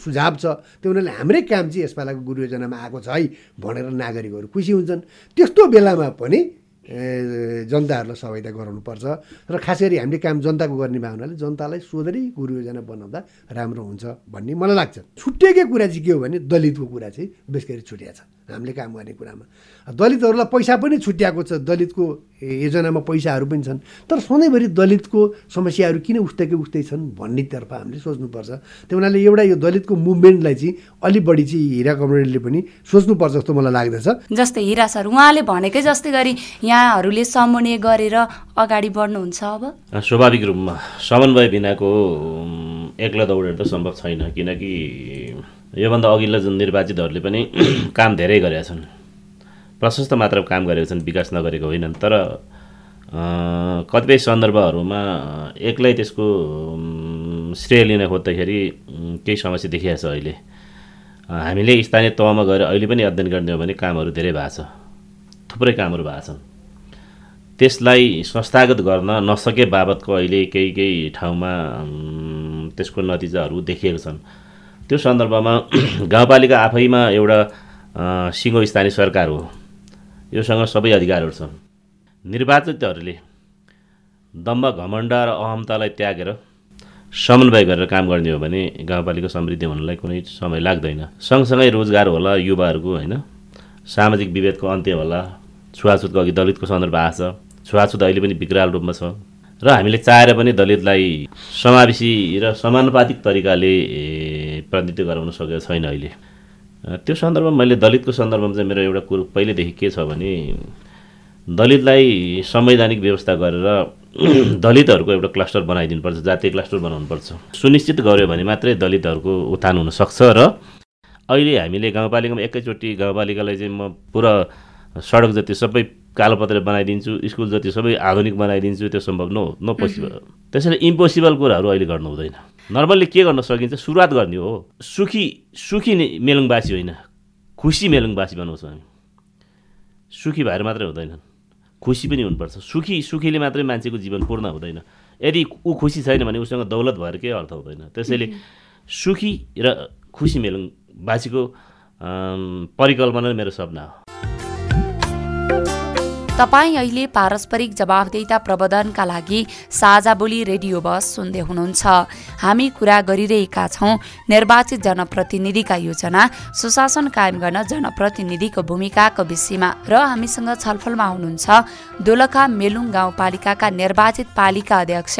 सुझाव 0.00 0.34
छ। 0.40 0.44
त्यो 0.80 0.88
हुनाले 0.88 1.10
हाम्रै 1.20 1.42
काम 1.44 1.68
चाहिँ 1.68 1.84
यसपालाको 1.84 2.20
गुरु 2.24 2.40
योजनामा 2.48 2.76
आएको 2.76 2.98
छ 3.00 3.08
है 3.12 3.28
भनेर 3.60 3.86
नागरिकहरू 3.92 4.46
खुसी 4.48 4.72
हुन्छन्। 4.72 5.00
त्यस्तो 5.36 5.62
बेलामा 5.68 6.08
पनि 6.16 6.40
जनताहरूलाई 6.84 8.16
सहभागिता 8.20 8.50
गराउनुपर्छ 8.60 9.04
र 9.48 9.56
खास 9.56 9.80
गरी 9.88 9.96
हामीले 10.04 10.18
काम 10.20 10.36
जनताको 10.44 10.76
गर्ने 10.76 10.98
भए 11.00 11.10
हुनाले 11.16 11.34
जनतालाई 11.40 11.80
सोधरी 11.80 12.22
गुरु 12.36 12.52
योजना 12.60 12.80
बनाउँदा 12.84 13.18
राम्रो 13.56 13.82
हुन्छ 13.84 14.04
भन्ने 14.28 14.52
मलाई 14.52 14.76
लाग्छ। 14.76 14.96
छुट्टिएकै 15.16 15.64
कुरा 15.64 15.86
चाहिँ 15.88 16.04
के 16.04 16.12
हो 16.12 16.20
भने 16.20 16.38
दलितको 16.44 16.84
कुरा 16.84 17.08
चाहिँ 17.08 17.28
विशेष 17.48 17.68
गरी 17.68 17.82
छुट्या 17.88 18.12
छ। 18.12 18.20
हामीले 18.44 18.72
काम 18.72 18.92
गर्ने 18.92 19.12
कुरामा। 19.16 19.44
दलितहरूलाई 19.88 20.48
पैसा 20.52 20.74
पनि 20.76 20.96
छुट्याएको 21.00 21.42
छ 21.48 21.52
दलितको 21.64 22.04
योजनामा 22.44 23.00
पैसाहरू 23.08 23.46
पनि 23.48 23.62
छन्। 23.64 23.78
तर 24.04 24.18
सधैँभरि 24.20 24.66
दलितको 24.76 25.20
समस्याहरू 25.48 25.98
किन 26.04 26.16
उस्तै 26.20 26.52
उस्तै 26.52 26.82
छन् 26.84 27.16
भन्नेतर्फ 27.16 27.72
हामीले 27.72 27.98
सोच्नुपर्छ। 28.04 28.50
त्यो 28.88 28.96
हुनाले 28.96 29.18
एउटा 29.24 29.42
यो 29.48 29.56
दलितको 29.56 29.94
मुभमेन्टलाई 29.96 30.54
चाहिँ 30.54 30.74
अलिक 31.02 31.24
बढी 31.24 31.44
चाहिँ 31.44 31.68
हिरा 31.72 31.94
कमरेडले 31.96 32.40
पनि 32.44 32.60
सोच्नुपर्छ 32.84 33.32
जस्तो 33.34 33.52
मलाई 33.54 33.72
लाग्दछ। 33.72 34.08
जस्तै 34.28 34.60
हिरा 34.60 34.86
सर 34.92 35.06
उहाँले 35.08 35.42
भनेकै 35.48 35.80
जस्तै 35.80 36.10
गरी 36.12 36.32
यहाँहरूले 36.68 37.24
समन्वय 37.24 37.76
गरेर 37.80 38.16
अगाडि 38.60 38.90
बढ्नुहुन्छ 38.92 39.40
अब। 39.40 39.62
स्वाभाविक 40.04 40.42
रूपमा 40.44 40.74
समन्वय 41.00 41.48
बिनाको 41.48 41.88
एक्लो 43.00 43.24
दौडेर 43.24 43.54
त 43.56 43.62
सम्भव 43.64 43.92
छैन। 43.96 44.20
किनकि 44.36 44.72
योभन्दा 45.76 46.08
अघिल्लो 46.14 46.38
जुन 46.38 46.54
निर्वाचितहरूले 46.56 47.20
पनि 47.20 47.40
काम 47.98 48.16
धेरै 48.16 48.38
गरेका 48.40 48.62
छन् 48.62 48.82
प्रशस्त 49.80 50.12
मात्राको 50.14 50.46
काम 50.46 50.66
गरेका 50.66 50.88
छन् 50.90 51.02
विकास 51.02 51.30
नगरेको 51.34 51.66
होइनन् 51.66 51.94
तर 52.02 52.12
कतिपय 53.90 54.18
सन्दर्भहरूमा 54.18 55.00
एक्लै 55.70 55.92
त्यसको 55.98 56.26
श्रेय 57.58 57.84
लिन 57.84 58.06
खोज्दाखेरि 58.08 58.58
केही 59.26 59.36
समस्या 59.36 59.70
देखिएको 59.70 59.98
छ 60.02 60.04
अहिले। 60.14 60.34
हामीले 61.28 61.82
स्थानीय 61.82 62.10
तहमा 62.18 62.42
गएर 62.44 62.62
अहिले 62.70 62.86
पनि 62.86 63.02
अध्ययन 63.10 63.28
गर्ने 63.30 63.52
हो 63.52 63.58
भने 63.58 63.74
कामहरू 63.82 64.10
धेरै 64.18 64.32
भएको 64.32 64.50
छ 64.56 64.66
थुप्रै 65.50 65.72
कामहरू 65.78 66.04
भएको 66.04 66.22
छन्। 66.26 66.38
त्यसलाई 67.58 68.22
संस्थागत 68.26 68.80
गर्न 68.88 69.10
नसके 69.30 69.64
बाबतको 69.74 70.12
अहिले 70.12 70.44
केही 70.54 70.70
केही 70.78 71.10
ठाउँमा 71.14 71.52
उम्, 71.82 72.70
त्यसको 72.76 73.00
नतिजाहरू 73.02 73.60
देखिएको 73.70 73.98
छन्। 73.98 74.18
त्यो 74.88 74.98
सन्दर्भमा 75.00 75.52
गाउँपालिका 76.12 76.56
आफैमा 76.60 77.00
एउटा 77.16 77.38
सिङ्गो 78.36 78.64
स्थानीय 78.68 78.92
सरकार 78.92 79.28
हो। 79.28 79.40
योसँग 80.36 80.64
सबै 80.68 80.90
अधिकारहरू 80.98 81.32
छन्। 81.32 81.52
निर्वाचितहरूले 82.24 83.14
दम्ब 84.34 84.64
घमण्ड 84.76 85.12
र 85.12 85.30
अहमतालाई 85.40 85.90
त्यागेर 85.96 86.30
समन्वय 87.12 87.64
गरेर 87.64 87.86
काम 87.88 88.04
गर्ने 88.12 88.30
हो 88.30 88.38
भने 88.44 88.62
गाउँपालिका 88.84 89.28
समृद्धि 89.32 89.66
हुनलाई 89.66 89.96
कुनै 89.96 90.20
समय 90.28 90.60
लाग्दैन। 90.60 91.00
सँगसँगै 91.16 91.68
रोजगार 91.70 92.06
होला 92.12 92.32
युवाहरूको 92.44 92.90
होइन? 92.96 93.14
सामाजिक 93.88 94.28
विभेदको 94.36 94.66
अन्त्य 94.68 94.92
होला 95.00 95.20
छुवाछुतको 95.76 96.18
अघि 96.20 96.32
दलितको 96.32 96.66
सन्दर्भ 96.66 96.96
आएको 96.96 97.28
छ 97.32 97.70
छुवाछुत 97.70 98.02
अहिले 98.02 98.20
पनि 98.20 98.34
विकराल 98.36 98.68
रूपमा 98.74 98.92
छ। 98.92 99.16
र 99.62 99.70
हामीले 99.70 99.98
चाहेर 99.98 100.34
पनि 100.36 100.52
दलितलाई 100.52 101.04
समावेशी 101.62 102.10
र 102.42 102.52
समानुपातिक 102.52 103.18
तरिकाले 103.24 103.74
प्रतिनिधित्व 104.70 105.06
गराउन 105.08 105.30
सकेको 105.30 105.60
छैन 105.66 105.84
अहिले। 105.84 106.10
त्यो 107.04 107.14
सन्दर्भमा 107.16 107.50
मैले 107.56 107.76
दलितको 107.76 108.12
सन्दर्भमा 108.12 108.54
चाहिँ 108.54 108.68
मेरो 108.68 108.82
एउटा 108.82 109.00
कुरो 109.08 109.22
पहिलेदेखि 109.34 109.72
के 109.80 109.90
छ 109.90 109.98
भने 110.10 110.32
दलितलाई 111.46 112.42
संवैधानिक 112.44 113.00
व्यवस्था 113.00 113.34
गरेर 113.42 113.68
दलितहरूको 114.64 115.12
एउटा 115.12 115.28
क्लस्टर 115.36 115.62
बनाइदिनुपर्छ 115.70 116.18
जातीय 116.28 116.50
क्लस्टर 116.50 116.78
बनाउनुपर्छ। 116.78 117.56
सुनिश्चित 117.58 118.00
गर्यो 118.00 118.26
भने 118.26 118.44
मात्रै 118.44 118.74
दलितहरूको 118.84 119.32
उत्थान 119.54 119.76
हुनसक्छ 119.78 120.18
र 120.38 120.40
अहिले 121.28 121.58
हामीले 121.58 121.90
गाउँपालिकामा 121.90 122.42
एकैचोटि 122.42 122.94
गाउँपालिकालाई 123.00 123.56
चाहिँ 123.56 123.72
म 123.72 123.88
पुरा 124.12 124.32
सडक 125.02 125.30
जति 125.36 125.54
सबै 125.54 125.82
कालोपत्र 126.14 126.60
बनाइदिन्छु 126.62 127.12
स्कुल 127.26 127.50
जति 127.50 127.70
सबै 127.74 127.94
आधुनिक 127.98 128.36
बनाइदिन्छु 128.38 128.88
त्यो 128.88 129.00
सम्भव 129.02 129.28
नो 129.34 129.44
नो 129.58 129.72
पोसिबल। 129.74 130.10
त्यसैले 130.52 130.76
इम्पोसिबल 130.88 131.34
कुराहरू 131.34 131.68
अहिले 131.68 131.86
गर्नु 131.90 132.08
हुँदैन। 132.08 132.34
नर्मल्ली 132.72 133.06
के 133.06 133.22
गर्न 133.24 133.40
सकिन्छ? 133.40 133.74
सुरुवात 133.76 134.10
गर्ने 134.16 134.36
हो। 134.36 134.72
सुखी 134.80 135.24
सुखी 135.52 136.18
मेलुङवासी 136.18 136.72
होइन। 136.72 136.90
खुसी 137.58 137.88
मेलुङवासी 137.88 138.36
बनाउँछौँ 138.36 138.70
हामी 138.70 138.82
सुखी 140.08 140.42
भएर 140.44 140.62
मात्रै 140.64 140.86
हुँदैनन्। 140.88 141.20
खुसी 141.82 142.08
पनि 142.08 142.22
हुनुपर्छ। 142.24 142.64
सुखी 142.64 143.02
सुखीले 143.04 143.38
मात्रै 143.38 143.62
मान्छेको 143.68 143.98
जीवन 144.00 144.24
पूर्ण 144.24 144.48
हुँदैन। 144.48 144.80
यदि 145.20 145.44
ऊ 145.60 145.74
खुसी 145.76 146.00
छैन 146.02 146.24
भने 146.24 146.38
उसँग 146.40 146.64
दौलत 146.64 146.96
भएर 146.96 147.16
केही 147.20 147.36
अर्थ 147.36 147.52
हुँदैन। 147.52 147.92
त्यसैले 147.92 148.32
सुखी 148.88 149.32
र 149.60 149.92
खुसी 150.08 150.38
मेलुङ 150.40 150.62
बासीको 151.04 151.42
परिकल्पना 152.80 153.32
मेरो 153.32 153.52
सपना 153.52 153.82
हो। 153.84 153.92
तपाईँ 156.34 156.76
अहिले 156.76 157.06
पारस्परिक 157.14 157.74
जवाबदेता 157.78 158.38
प्रबन्धनका 158.42 159.04
लागि 159.04 159.40
साझा 159.70 160.14
बोली 160.18 160.42
रेडियो 160.44 160.80
बस 160.82 161.14
सुन्दै 161.14 161.40
हुनुहुन्छ। 161.40 161.86
हामी 162.42 162.68
कुरा 162.74 163.00
गरिरहेका 163.06 163.66
छौँ 163.68 163.94
निर्वाचित 164.30 164.82
जनप्रतिनिधिका 164.82 165.76
योजना 165.78 166.22
सुशासन 166.58 167.08
कायम 167.14 167.38
गर्न 167.38 167.62
जनप्रतिनिधिको 167.70 168.62
भूमिकाको 168.66 169.22
विषयमा 169.22 169.68
र 169.86 169.94
हामीसँग 169.94 170.50
छलफलमा 170.58 171.06
हुनुहुन्छ 171.06 171.46
दोलखा 172.02 172.46
मेलुङ 172.50 172.90
गाउँपालिकाका 172.90 173.70
निर्वाचित 173.72 174.26
पालिका 174.34 174.80
अध्यक्ष 174.80 175.16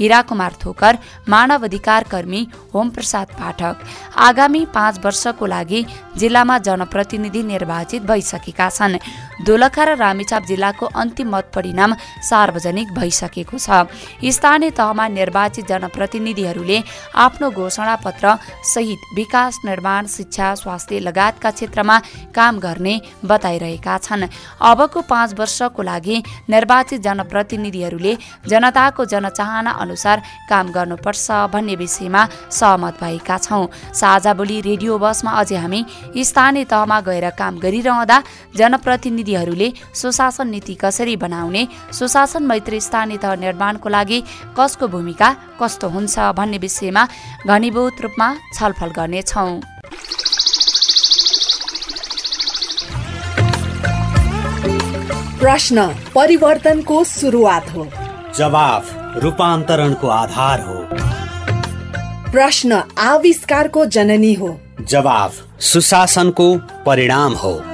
हिरा 0.00 0.22
कुमार 0.24 0.52
थोकर 0.64 0.98
मानव 1.28 1.64
अधिकार 1.64 2.08
कर्मी 2.08 2.40
होम 2.72 2.88
प्रसाद 2.96 3.36
पाठक। 3.36 3.76
आगामी 4.16 4.64
पाँच 4.72 5.04
वर्षको 5.04 5.46
लागि 5.46 5.84
जिल्लामा 6.16 6.58
जनप्रतिनिधि 6.64 7.42
निर्वाचित 7.52 8.02
भइसकेका 8.08 8.68
छन्। 8.70 8.98
दोलखा 9.44 9.84
र 9.84 9.96
रामेछाप 9.98 10.42
जिल्लाको 10.54 10.86
अन्तिम 10.94 11.34
मत 11.34 11.50
परिणाम 11.54 11.94
सार्वजनिक 12.22 12.94
भइसकेको 12.94 13.58
छ। 13.58 13.84
स्थानीय 14.24 14.70
तहमा 14.78 15.08
निर्वाचित 15.10 15.66
जनप्रतिनिधिहरूले 15.68 16.78
आफ्नो 17.18 17.50
घोषणा 17.50 17.94
पत्र 18.04 18.34
सहित 18.64 19.00
विकास 19.16 19.58
निर्माण 19.64 20.06
शिक्षा 20.06 20.54
स्वास्थ्य 20.54 20.98
लगायतका 21.00 21.50
क्षेत्रमा 21.50 21.98
काम 22.34 22.58
गर्ने 22.60 22.94
बताइरहेका 23.24 23.96
छन्। 23.98 24.26
अबको 24.62 25.00
पाँच 25.04 25.34
वर्षको 25.38 25.82
लागि 25.82 26.16
निर्वाचित 26.50 27.00
जनप्रतिनिधिहरूले 27.02 28.16
जनताको 28.48 29.04
जनचाहना 29.04 29.70
अनुसार 29.82 30.22
काम 30.50 30.66
गर्नुपर्छ 30.72 31.30
भन्ने 31.52 31.74
विषयमा 31.76 32.22
सहमत 32.50 32.94
भएका 33.02 33.38
छौँ। 33.38 33.66
साझा 33.94 34.32
बोली 34.34 34.60
रेडियो 34.60 34.98
बसमा 34.98 35.30
अझै 35.40 35.56
हामी 35.56 35.80
स्थानीय 36.24 36.64
तहमा 36.72 37.00
गएर 37.00 37.28
काम 37.38 37.58
गरिरहँदा 37.58 38.22
जनप्रतिनिधिहरूले 38.56 39.72
सुशासन 39.94 40.43
नीति 40.44 40.74
कसरी 40.74 41.16
बनाउने 41.16 41.68
सुशासन 41.92 42.42
मैत्री 42.42 42.80
स्थानीय 42.80 43.16
तह 43.16 43.34
निर्माणको 43.34 43.88
लागि 43.88 44.22
कसको 44.60 44.88
भूमिका 44.88 45.36
कस्तो 45.62 45.88
हुन्छ 45.88 46.18
भन्ने 46.18 46.58
विषयमा 46.58 47.08
घनीभूत 47.46 48.00
रूपमा 48.02 48.34
छलफल 48.54 48.86
गर्नेछौँ। 48.86 49.60
प्रश्न 55.38 55.86
परिवर्तनको 56.14 57.04
सुरुवात 57.04 57.70
हो। 57.70 57.86
जवाफ 58.38 58.92
रूपान्तरणको 59.22 60.08
आधार 60.08 60.60
हो। 60.60 60.86
प्रश्न 62.32 62.82
आविष्कारको 62.98 63.84
जननी 63.86 64.32
हो। 64.34 64.60
जवाफ 64.80 65.34
सुशासनको 65.60 66.54
परिणाम 66.86 67.32
हो। 67.32 67.73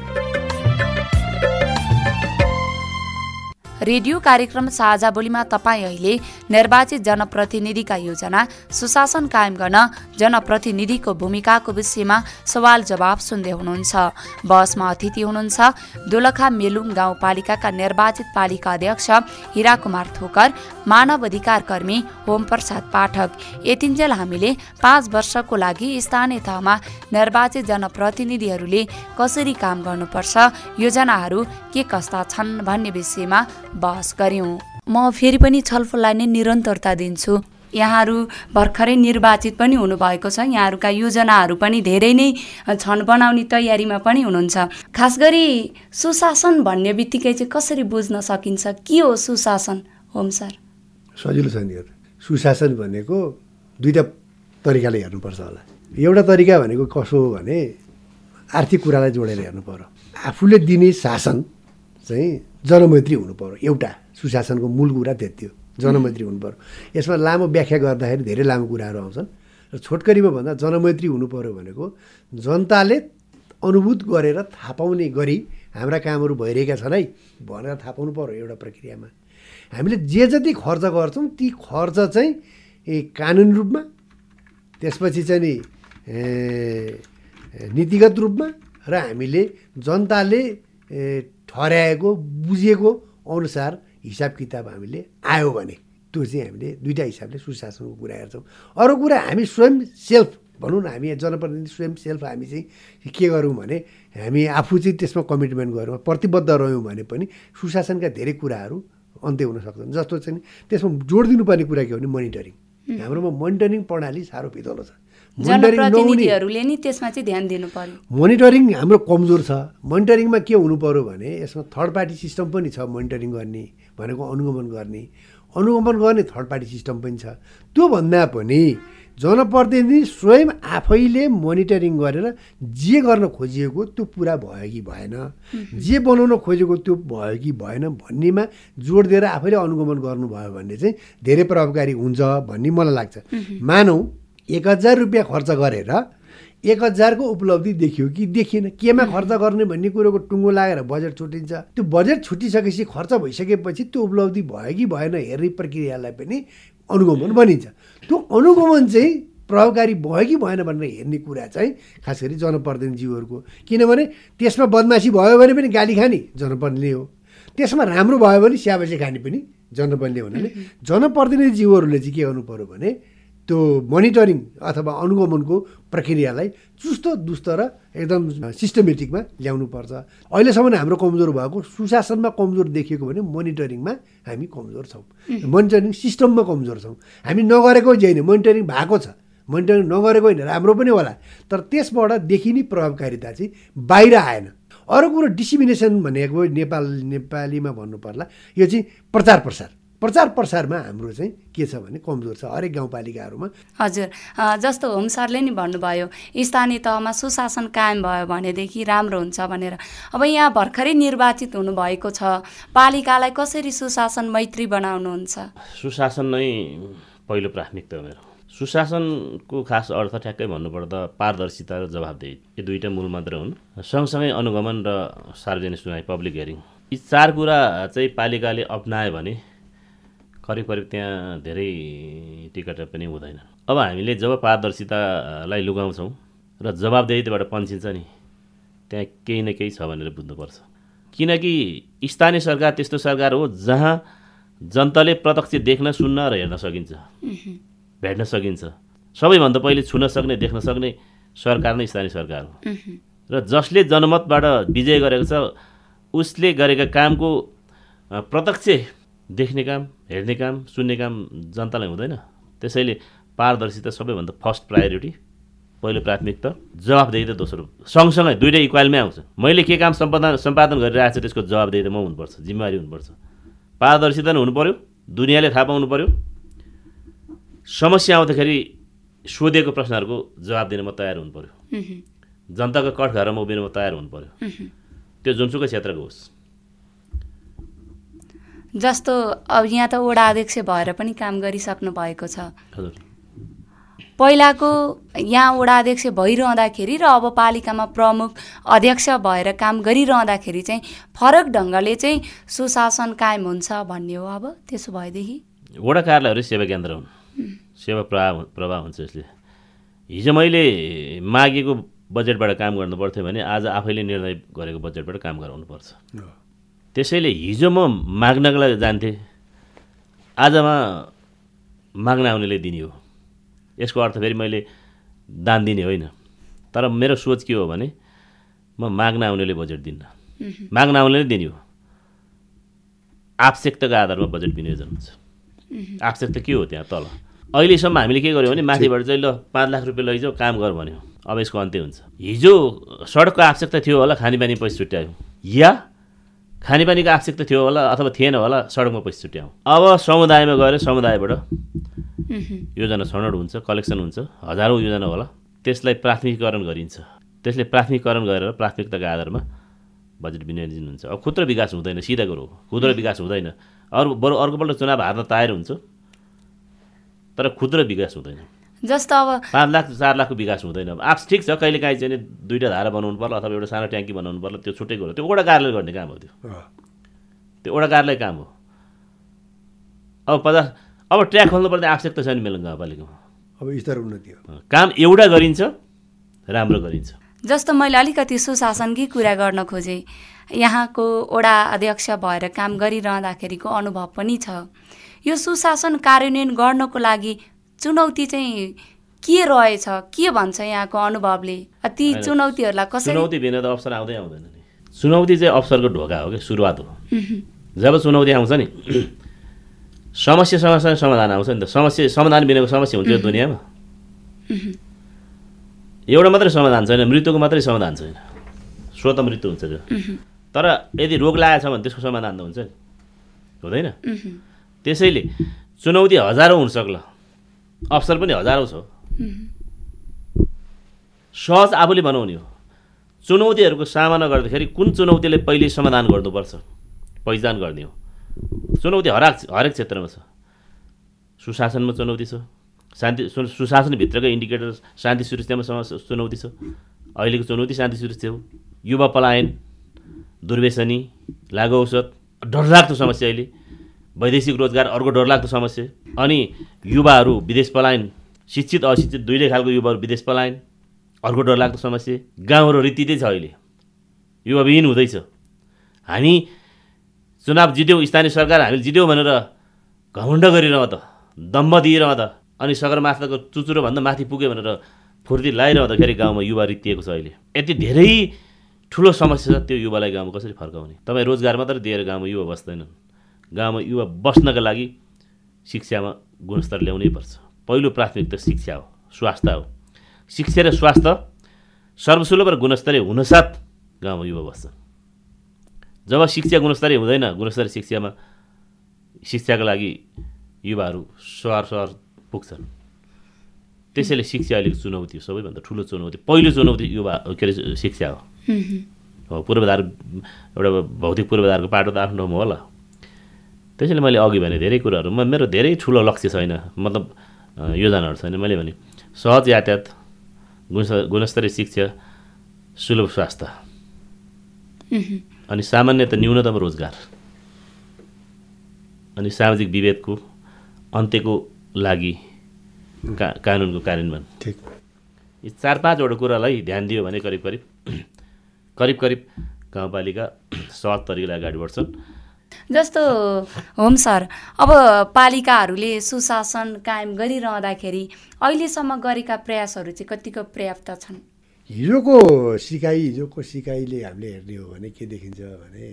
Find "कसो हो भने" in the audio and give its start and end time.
56.91-57.57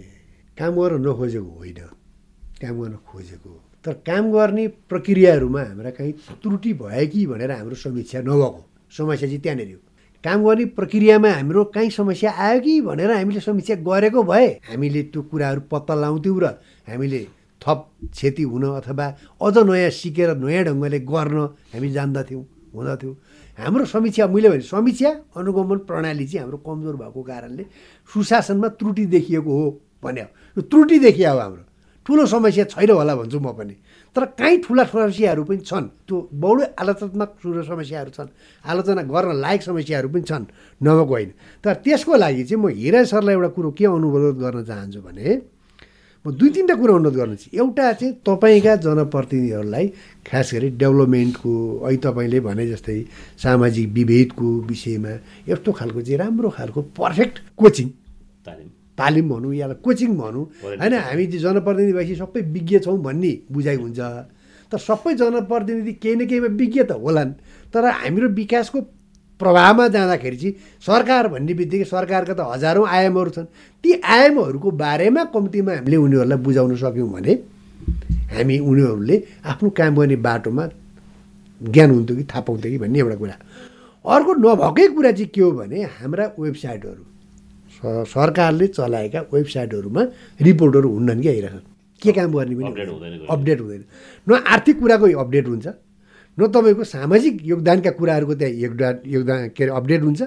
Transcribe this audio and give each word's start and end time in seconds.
काम 0.59 0.75
गर्न 0.75 1.07
नखोजेको 1.07 1.51
होइन। 1.59 1.81
काम 2.62 2.75
गर्न 2.83 2.97
खोजेको। 3.07 3.51
तर 3.85 3.92
काम 4.07 4.33
गर्ने 4.33 4.66
प्रक्रियाहरूमा 4.90 5.62
हाम्रा 5.62 5.90
कहीँ 5.90 6.12
त्रुटि 6.42 6.73
भयो 6.75 7.07
कि 7.07 7.27
भनेर 7.27 7.51
हाम्रो 7.51 7.77
समीक्षा 7.77 8.21
नभएको। 8.21 8.64
समस्या 8.90 9.29
चाहिँ 9.29 9.40
त्यहाँनिर 9.40 9.71
हो। 9.75 9.88
काम 10.29 10.45
गर्ने 10.45 10.64
प्रक्रियामा 10.77 11.31
हाम्रो 11.33 11.64
काहीँ 11.73 11.91
समस्या 11.91 12.31
आयो 12.37 12.61
कि 12.61 12.81
भनेर 12.85 13.11
हामीले 13.11 13.41
समीक्षा 13.41 13.75
गरेको 13.81 14.23
भए 14.29 14.49
हामीले 14.69 15.03
त्यो 15.09 15.23
कुराहरू 15.33 15.61
पत्ता 15.73 15.95
लगाउँथ्यौँ 15.97 16.41
र 16.41 16.47
हामीले 16.88 17.21
थप 17.62 17.79
क्षति 18.12 18.43
हुन 18.45 18.64
अथवा 18.77 19.07
अझ 19.41 19.57
नयाँ 19.64 19.91
सिकेर 19.91 20.37
नयाँ 20.37 20.64
ढङ्गले 20.69 20.99
गर्न 21.09 21.38
हामी 21.73 21.88
जान्दथ्यौँ 21.97 22.45
हुँदथ्यो। 22.77 23.12
हाम्रो 23.59 23.85
समीक्षा 23.88 24.27
मैले 24.29 24.49
भने 24.49 24.62
समीक्षा 24.69 25.11
अनुगमन 25.33 25.79
प्रणाली 25.88 26.27
चाहिँ 26.29 26.45
हाम्रो 26.45 26.59
कमजोर 26.61 26.97
भएको 27.01 27.23
कारणले 27.25 27.64
सुशासनमा 28.12 28.69
त्रुटि 28.77 29.05
देखिएको 29.17 29.53
हो 29.59 29.67
भने 30.05 30.21
यो 30.21 30.61
त्रुटि 30.69 30.99
देखिया 31.09 31.33
हाम्रो। 31.33 31.62
ठुलो 32.07 32.27
समस्या 32.27 32.64
छैन 32.69 32.91
होला 32.91 33.14
भन्छु 33.17 33.38
म 33.41 33.49
पनि। 33.57 33.75
तर 34.19 34.25
काहीँ 34.35 34.59
ठुला 34.67 34.85
समस्याहरू 34.85 35.43
पनि 35.47 35.63
छन्। 35.63 35.87
त्यो 36.11 36.17
बहुलै 36.35 36.67
आलोचनात्मक 36.75 37.31
ठुलो 37.39 37.63
समस्याहरू 37.63 38.11
छन्। 38.11 38.29
आलोचना 38.67 39.03
गर्न 39.07 39.31
लायक 39.39 39.63
समस्याहरू 39.63 40.09
पनि 40.11 40.23
छन् 40.27 40.45
नभएको 40.83 41.15
होइन। 41.15 41.31
तर 41.63 41.75
त्यसको 41.87 42.17
लागि 42.19 42.43
चाहिँ 42.45 42.59
म 42.59 42.67
हिरा 42.75 43.05
सरलाई 43.07 43.35
एउटा 43.35 43.49
कुरो 43.55 43.71
के 43.79 43.85
अनुरोध 43.87 44.37
गर्न 44.43 44.59
चाहन्छु 44.67 45.01
भने 45.07 45.27
म 46.27 46.35
दुई 46.35 46.51
तिनवटा 46.51 46.75
कुरो 46.75 46.95
अनुरोध 46.99 47.15
गर्नु 47.15 47.37
चाहिँ 47.39 47.59
एउटा 47.63 47.93
चाहिँ 47.95 48.15
तपाईँका 48.27 48.75
जनप्रतिनिधिहरूलाई 48.83 49.87
खास 50.27 50.51
गरी 50.55 50.69
डेभलपमेन्टको 50.83 51.53
अहिले 51.79 52.03
तपाईँले 52.03 52.39
भने 52.43 52.67
जस्तै 52.75 52.99
सामाजिक 53.39 53.87
विभेदको 53.95 54.49
विषयमा 54.67 55.15
यस्तो 55.47 55.71
खालको 55.79 56.01
चाहिँ 56.03 56.19
राम्रो 56.19 56.49
खालको 56.59 56.81
पर्फेक्ट 56.99 57.37
कोचिङ। 57.55 57.89
तालिम। 58.43 58.78
तालिम 58.99 59.29
भनौँ 59.29 59.55
या 59.55 59.67
कोचिङ 59.87 60.13
भनौँ 60.19 60.45
होइन 60.63 60.95
हामी 61.07 61.27
जनप्रतिनिधि 61.39 61.93
भएपछि 61.93 62.15
सबै 62.23 62.41
विज्ञ 62.55 62.79
छौँ 62.85 62.99
भन्ने 62.99 63.33
बुझाइ 63.53 63.77
हुन्छ। 63.77 64.01
तर 64.73 64.79
सबै 64.79 65.15
जनप्रतिनिधि 65.15 65.93
केही 66.03 66.15
न 66.17 66.27
केहीमा 66.27 66.49
विज्ञ 66.61 66.83
त 66.83 66.93
होलान्। 66.99 67.33
तर 67.73 67.85
हाम्रो 68.03 68.29
विकासको 68.35 68.81
प्रभावमा 69.41 69.87
जाँदाखेरि 69.89 70.37
चाहिँ 70.37 70.55
सरकार 70.83 71.29
भन्ने 71.31 71.55
बित्तिकै 71.55 71.85
सरकारका 71.87 72.35
त 72.35 72.41
हजारौँ 72.53 72.87
आयामहरू 72.87 73.31
छन्। 73.31 73.47
ती 73.85 73.91
आयामहरूको 74.03 74.71
बारेमा 74.83 75.25
कम्तीमा 75.31 75.73
हामीले 75.79 75.97
उनीहरूलाई 75.97 76.39
बुझाउन 76.43 76.75
सक्यौँ 76.77 77.09
भने 77.15 77.33
हामी 78.35 78.59
उनीहरूले 78.59 79.17
आफ्नो 79.47 79.69
काम 79.79 79.95
गर्ने 79.95 80.17
बाटोमा 80.27 80.65
ज्ञान 81.61 81.91
हुन्थ्यो 81.91 82.17
कि 82.17 82.25
थाहा 82.31 82.41
पाउँथ्यो 82.45 82.71
कि 82.71 82.79
भन्ने 82.79 82.99
एउटा 82.99 83.17
कुरा। 83.23 83.37
अर्को 84.05 84.31
नभएकै 84.35 84.87
कुरा 84.95 85.11
चाहिँ 85.13 85.31
के 85.31 85.41
हो 85.41 85.51
भने 85.55 85.79
हाम्रा 86.03 86.25
वेबसाइटहरू। 86.39 87.03
सरकारले 87.83 88.67
चलाएका 88.69 89.21
वेबसाइटहरूमा 89.33 90.03
रिपोर्टहरू 90.41 90.88
हुन्नन् 90.88 91.23
कि 91.23 91.29
आइरहेछन् 91.29 91.67
के 92.03 92.12
काम 92.12 92.33
गर्ने 92.33 92.55
पनि 92.55 93.27
अपडेट 93.31 93.61
हुँदैन। 93.61 93.85
न 94.27 94.31
आर्थिक 94.47 94.79
कुराको 94.81 95.07
अपडेट 95.19 95.47
हुन्छ 95.49 95.67
न 96.38 96.47
तपाईँको 96.55 96.85
सामाजिक 96.85 97.35
योगदानका 97.47 97.91
कुराहरूको 97.99 98.35
त्यहाँ 98.35 98.55
योगदान 98.55 98.95
योगदान 99.07 99.49
के 99.57 99.64
अरे 99.64 99.73
अपडेट 99.77 100.03
हुन्छ 100.03 100.23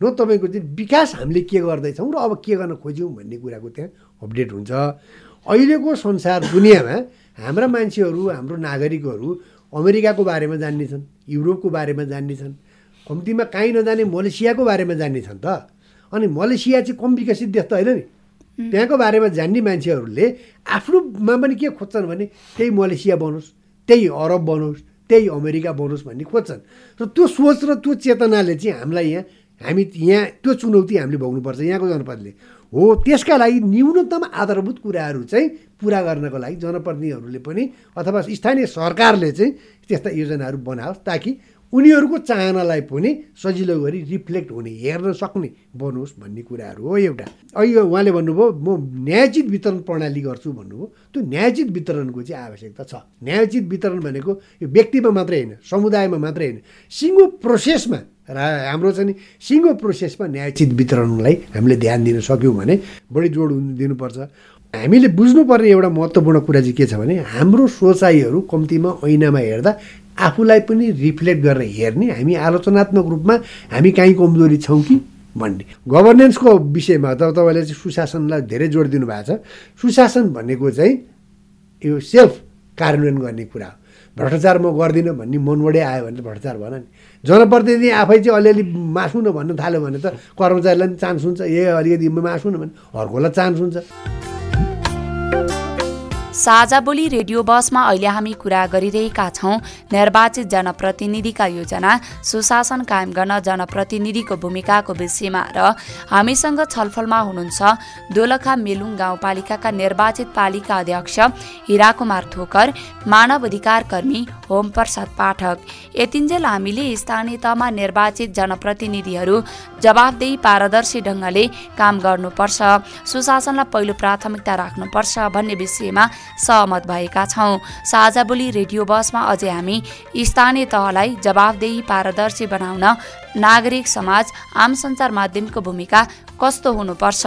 न 0.00 0.10
तपाईँको 0.18 0.46
चाहिँ 0.46 0.66
विकास 0.74 1.14
हामीले 1.14 1.40
के 1.46 1.58
गर्दैछौँ 1.60 2.10
र 2.12 2.16
अब 2.18 2.32
के 2.44 2.54
गर्न 2.56 2.74
खोज्यौँ 2.82 3.10
भन्ने 3.14 3.36
कुराको 3.38 3.68
त्यहाँ 3.70 3.90
अपडेट 4.22 4.52
हुन्छ। 4.52 4.70
अहिलेको 5.46 5.94
संसार 5.94 6.40
दुनियाँमा 6.50 6.96
हाम्रा 7.38 7.66
मान्छेहरू 7.66 8.22
हाम्रो 8.30 8.56
नागरिकहरू 8.62 9.28
अमेरिकाको 9.72 10.22
बारेमा 10.24 10.56
जान्ने 10.56 10.86
छन् 10.86 11.02
युरोपको 11.28 11.68
बारेमा 11.70 12.04
जान्ने 12.04 12.36
छन् 12.36 12.54
कम्तीमा 13.06 13.44
काहीँ 13.54 13.72
नजाने 13.72 14.04
मलेसियाको 14.06 14.62
बारेमा 14.64 14.94
जान्ने 14.94 15.20
छन् 15.22 15.38
त। 15.38 15.46
अनि 16.12 16.26
मलेसिया 16.28 16.80
चाहिँ 16.80 16.98
कम 17.00 17.14
विकसित 17.14 17.48
देश 17.48 17.64
त 17.64 17.72
होइन 17.72 17.88
नि। 17.88 18.04
त्यहाँको 18.70 18.96
बारेमा 18.96 19.28
जान्ने 19.32 19.60
मान्छेहरूले 19.60 20.26
आफ्नोमा 20.68 21.34
पनि 21.42 21.54
के 21.54 21.68
खोज्छन् 21.72 22.06
भने 22.06 22.24
त्यही 22.56 22.70
मलेसिया 22.70 23.16
बनोस् 23.16 23.48
त्यही 23.88 24.06
अरब 24.06 24.42
बनोस् 24.44 24.80
त्यही 25.08 25.28
अमेरिका 25.28 25.72
बनोस् 25.72 26.04
भन्ने 26.06 26.24
खोज्छन्। 26.24 26.60
र 27.00 27.02
त्यो 27.16 27.26
सोच 27.26 27.60
र 27.64 27.70
त्यो 27.80 27.92
चेतनाले 27.94 28.54
चाहिँ 28.60 28.78
हामीलाई 28.80 29.08
यहाँ 29.08 29.24
हामी 29.60 29.82
यहाँ 29.94 30.24
त्यो 30.42 30.52
चुनौती 30.60 30.94
हामीले 30.96 31.18
भोग्नुपर्छ 31.18 31.60
यहाँको 31.60 31.88
जनपदले। 31.88 32.32
हो 32.72 32.82
त्यसका 33.04 33.36
लागि 33.36 33.58
न्यूनतम 33.72 34.22
आधारभूत 34.32 34.78
कुराहरू 34.84 35.22
चाहिँ 35.28 35.48
पुरा 35.80 36.00
गर्नको 36.02 36.38
लागि 36.38 36.56
जनप्रतिनिधिहरूले 36.56 37.40
पनि 37.46 37.62
अथवा 37.96 38.20
स्थानीय 38.32 38.66
सरकारले 38.66 39.30
चाहिँ 39.32 39.52
त्यस्ता 39.88 40.10
योजनाहरू 40.10 40.58
बनाओस् 40.58 41.04
ताकि 41.06 41.30
उनीहरूको 41.72 42.18
चाहनालाई 42.28 42.80
पनि 42.84 43.10
सजिलो 43.42 43.80
गरी 43.80 43.98
रिफ्लेक्ट 44.12 44.50
हुने 44.52 44.70
हेर्न 44.84 45.12
सक्ने 45.16 45.48
बनोस् 45.72 46.12
भन्ने 46.20 46.42
कुराहरू 46.44 46.82
हो 46.84 46.96
एउटा। 47.08 47.26
अहिले 47.56 47.80
उहाँले 47.80 48.10
भन्नुभयो 48.12 48.46
म 48.60 48.68
न्यायोचित 49.08 49.46
वितरण 49.48 49.78
प्रणाली 49.88 50.20
गर्छु 50.20 50.52
भन्नुभयो। 50.52 50.86
त्यो 51.12 51.20
न्यायोचित 51.32 51.68
वितरणको 51.72 52.22
चाहिँ 52.22 52.44
आवश्यकता 52.44 52.84
छ। 52.84 52.94
न्यायोचित 53.24 53.64
वितरण 53.72 54.00
भनेको 54.04 54.32
यो 54.62 54.68
व्यक्तिमा 54.68 55.10
मात्रै 55.16 55.38
होइन 55.40 55.52
समुदायमा 55.64 56.18
मात्रै 56.20 56.46
होइन। 56.46 56.58
सिङ्गो 56.92 57.24
प्रोसेसमा 57.40 57.98
हाम्रो 58.28 58.90
चाहिँ 58.92 59.08
नि 59.08 59.14
सिङ्गो 59.40 59.72
प्रोसेसमा 59.80 60.26
न्यायोचित 60.28 60.70
वितरणलाई 60.76 61.34
हामीले 61.56 61.76
ध्यान 61.76 62.04
दिन 62.04 62.20
सक्यौँ 62.20 62.54
भने 62.54 62.74
बढी 63.12 63.28
जोड 63.32 63.50
दिनुपर्छ। 63.80 64.18
हामीले 64.72 65.08
बुझ्नुपर्ने 65.12 65.68
एउटा 65.68 65.88
महत्त्वपूर्ण 65.88 66.38
कुरा 66.48 66.60
चाहिँ 66.60 66.72
के 66.72 66.86
छ 66.88 66.96
भने 66.96 67.14
हाम्रो 67.28 67.66
सोचाइहरू 67.76 68.40
कम्तीमा 68.48 68.90
ऐनामा 69.04 69.38
हेर्दा 69.38 69.70
आफूलाई 70.18 70.60
पनि 70.68 70.90
रिफ्लेक्ट 70.90 71.42
गरेर 71.42 71.68
हेर्ने 71.68 72.06
हामी 72.12 72.34
आलोचनात्मक 72.34 73.06
रूपमा 73.06 73.34
हामी 73.72 73.90
काहीँ 73.92 74.14
कमजोरी 74.14 74.56
छौँ 74.56 74.82
कि 74.82 74.96
भन्ने। 75.36 75.64
गभर्नेन्सको 75.88 76.50
विषयमा 76.76 77.14
त 77.14 77.32
तपाईँले 77.32 77.62
चाहिँ 77.64 77.80
सुशासनलाई 77.82 78.40
धेरै 78.44 78.68
जोड 78.68 78.86
दिनुभएको 78.92 79.24
छ। 79.24 79.40
सुशासन 79.80 80.24
भनेको 80.36 80.70
चाहिँ 80.70 80.92
यो 81.84 82.00
सेल्फ 82.00 82.32
कार्यान्वयन 82.78 83.18
गर्ने 83.18 83.44
कुरा 83.48 83.66
हो। 83.66 83.76
भ्रष्टाचार 84.16 84.58
म 84.60 84.76
गर्दिनँ 84.76 85.16
भन्ने 85.16 85.38
मनबाटै 85.40 85.80
आयो 85.80 86.04
भने 86.04 86.20
त 86.20 86.22
भ्रष्टाचार 86.22 86.56
भन 86.60 86.74
नि। 86.84 86.86
जनप्रतिनिधि 87.24 87.88
आफै 87.90 88.18
चाहिँ 88.20 88.36
अलिअलि 88.36 88.62
मासु 88.68 89.18
न 89.24 89.32
भन्नु 89.32 89.56
थाल्यो 89.56 89.80
भने 89.80 89.98
त 90.04 90.06
कर्मचारीलाई 90.36 90.88
पनि 90.88 90.96
चान्स 91.00 91.24
हुन्छ। 91.24 91.40
ए 91.48 91.64
अलिकति 91.80 92.08
मासु 92.12 92.48
न 92.52 92.56
भने। 92.60 92.72
अर्कोलाई 92.92 93.32
चान्स 93.32 93.58
हुन्छ। 93.60 93.76
साझा 96.34 96.78
बोली 96.80 97.06
रेडियो 97.08 97.42
बसमा 97.42 97.80
अहिले 97.82 98.06
हामी 98.08 98.32
कुरा 98.34 98.64
गरिरहेका 98.66 99.28
छौँ। 99.30 99.56
निर्वाचित 99.92 100.46
जनप्रतिनिधिका 100.48 101.46
योजना 101.46 101.90
सुशासन 102.24 102.82
कायम 102.88 103.10
गर्न 103.12 103.38
जनप्रतिनिधिको 103.40 104.36
भूमिकाको 104.36 104.92
विषयमा 104.94 105.42
र 105.56 105.74
हामीसँग 106.08 106.60
छलफलमा 106.66 107.18
हुनुहुन्छ 107.20 107.60
दोलखा 108.16 108.56
मेलुङ 108.56 108.96
गाउँपालिकाका 108.96 109.70
निर्वाचित 109.72 110.28
पालिका 110.32 110.78
अध्यक्ष 110.78 111.18
हिराकुमार 111.68 112.24
थोकर 112.32 112.72
मानव 113.06 113.44
अधिकार 113.46 113.82
कर्मी 113.92 114.26
होम 114.48 114.68
प्रसाद 114.70 115.08
पाठक। 115.18 115.58
यतिन्जेल 116.00 116.44
हामीले 116.46 116.84
स्थानीय 116.96 117.36
तहमा 117.44 117.70
निर्वाचित 117.72 118.32
जनप्रतिनिधिहरू 118.32 119.36
जवाबदेही 119.84 120.36
पारदर्शी 120.40 121.00
ढङ्गले 121.02 121.46
काम 121.78 122.00
गर्नुपर्छ 122.00 122.58
सुशासनलाई 123.12 123.70
पहिलो 123.72 123.94
प्राथमिकता 124.00 124.54
राख्नुपर्छ 124.56 125.18
भन्ने 125.34 125.54
विषयमा 125.60 126.04
सहमत 126.38 126.86
भएका 126.86 127.24
छौँ। 127.26 127.58
साझा 127.84 128.24
बोली 128.24 128.50
रेडियो 128.52 128.84
बसमा 128.84 129.20
अझै 129.32 129.50
हामी 129.50 129.82
स्थानीय 130.24 130.64
तहलाई 130.66 131.16
जवाबदेही 131.24 131.80
पारदर्शी 131.88 132.46
बनाउन 132.46 132.84
नागरिक 133.36 133.86
समाज 133.88 134.32
आम 134.56 134.74
सञ्चार 134.74 135.10
माध्यमको 135.10 135.60
भूमिका 135.60 136.00
कस्तो 136.40 136.72
हुनुपर्छ? 136.72 137.22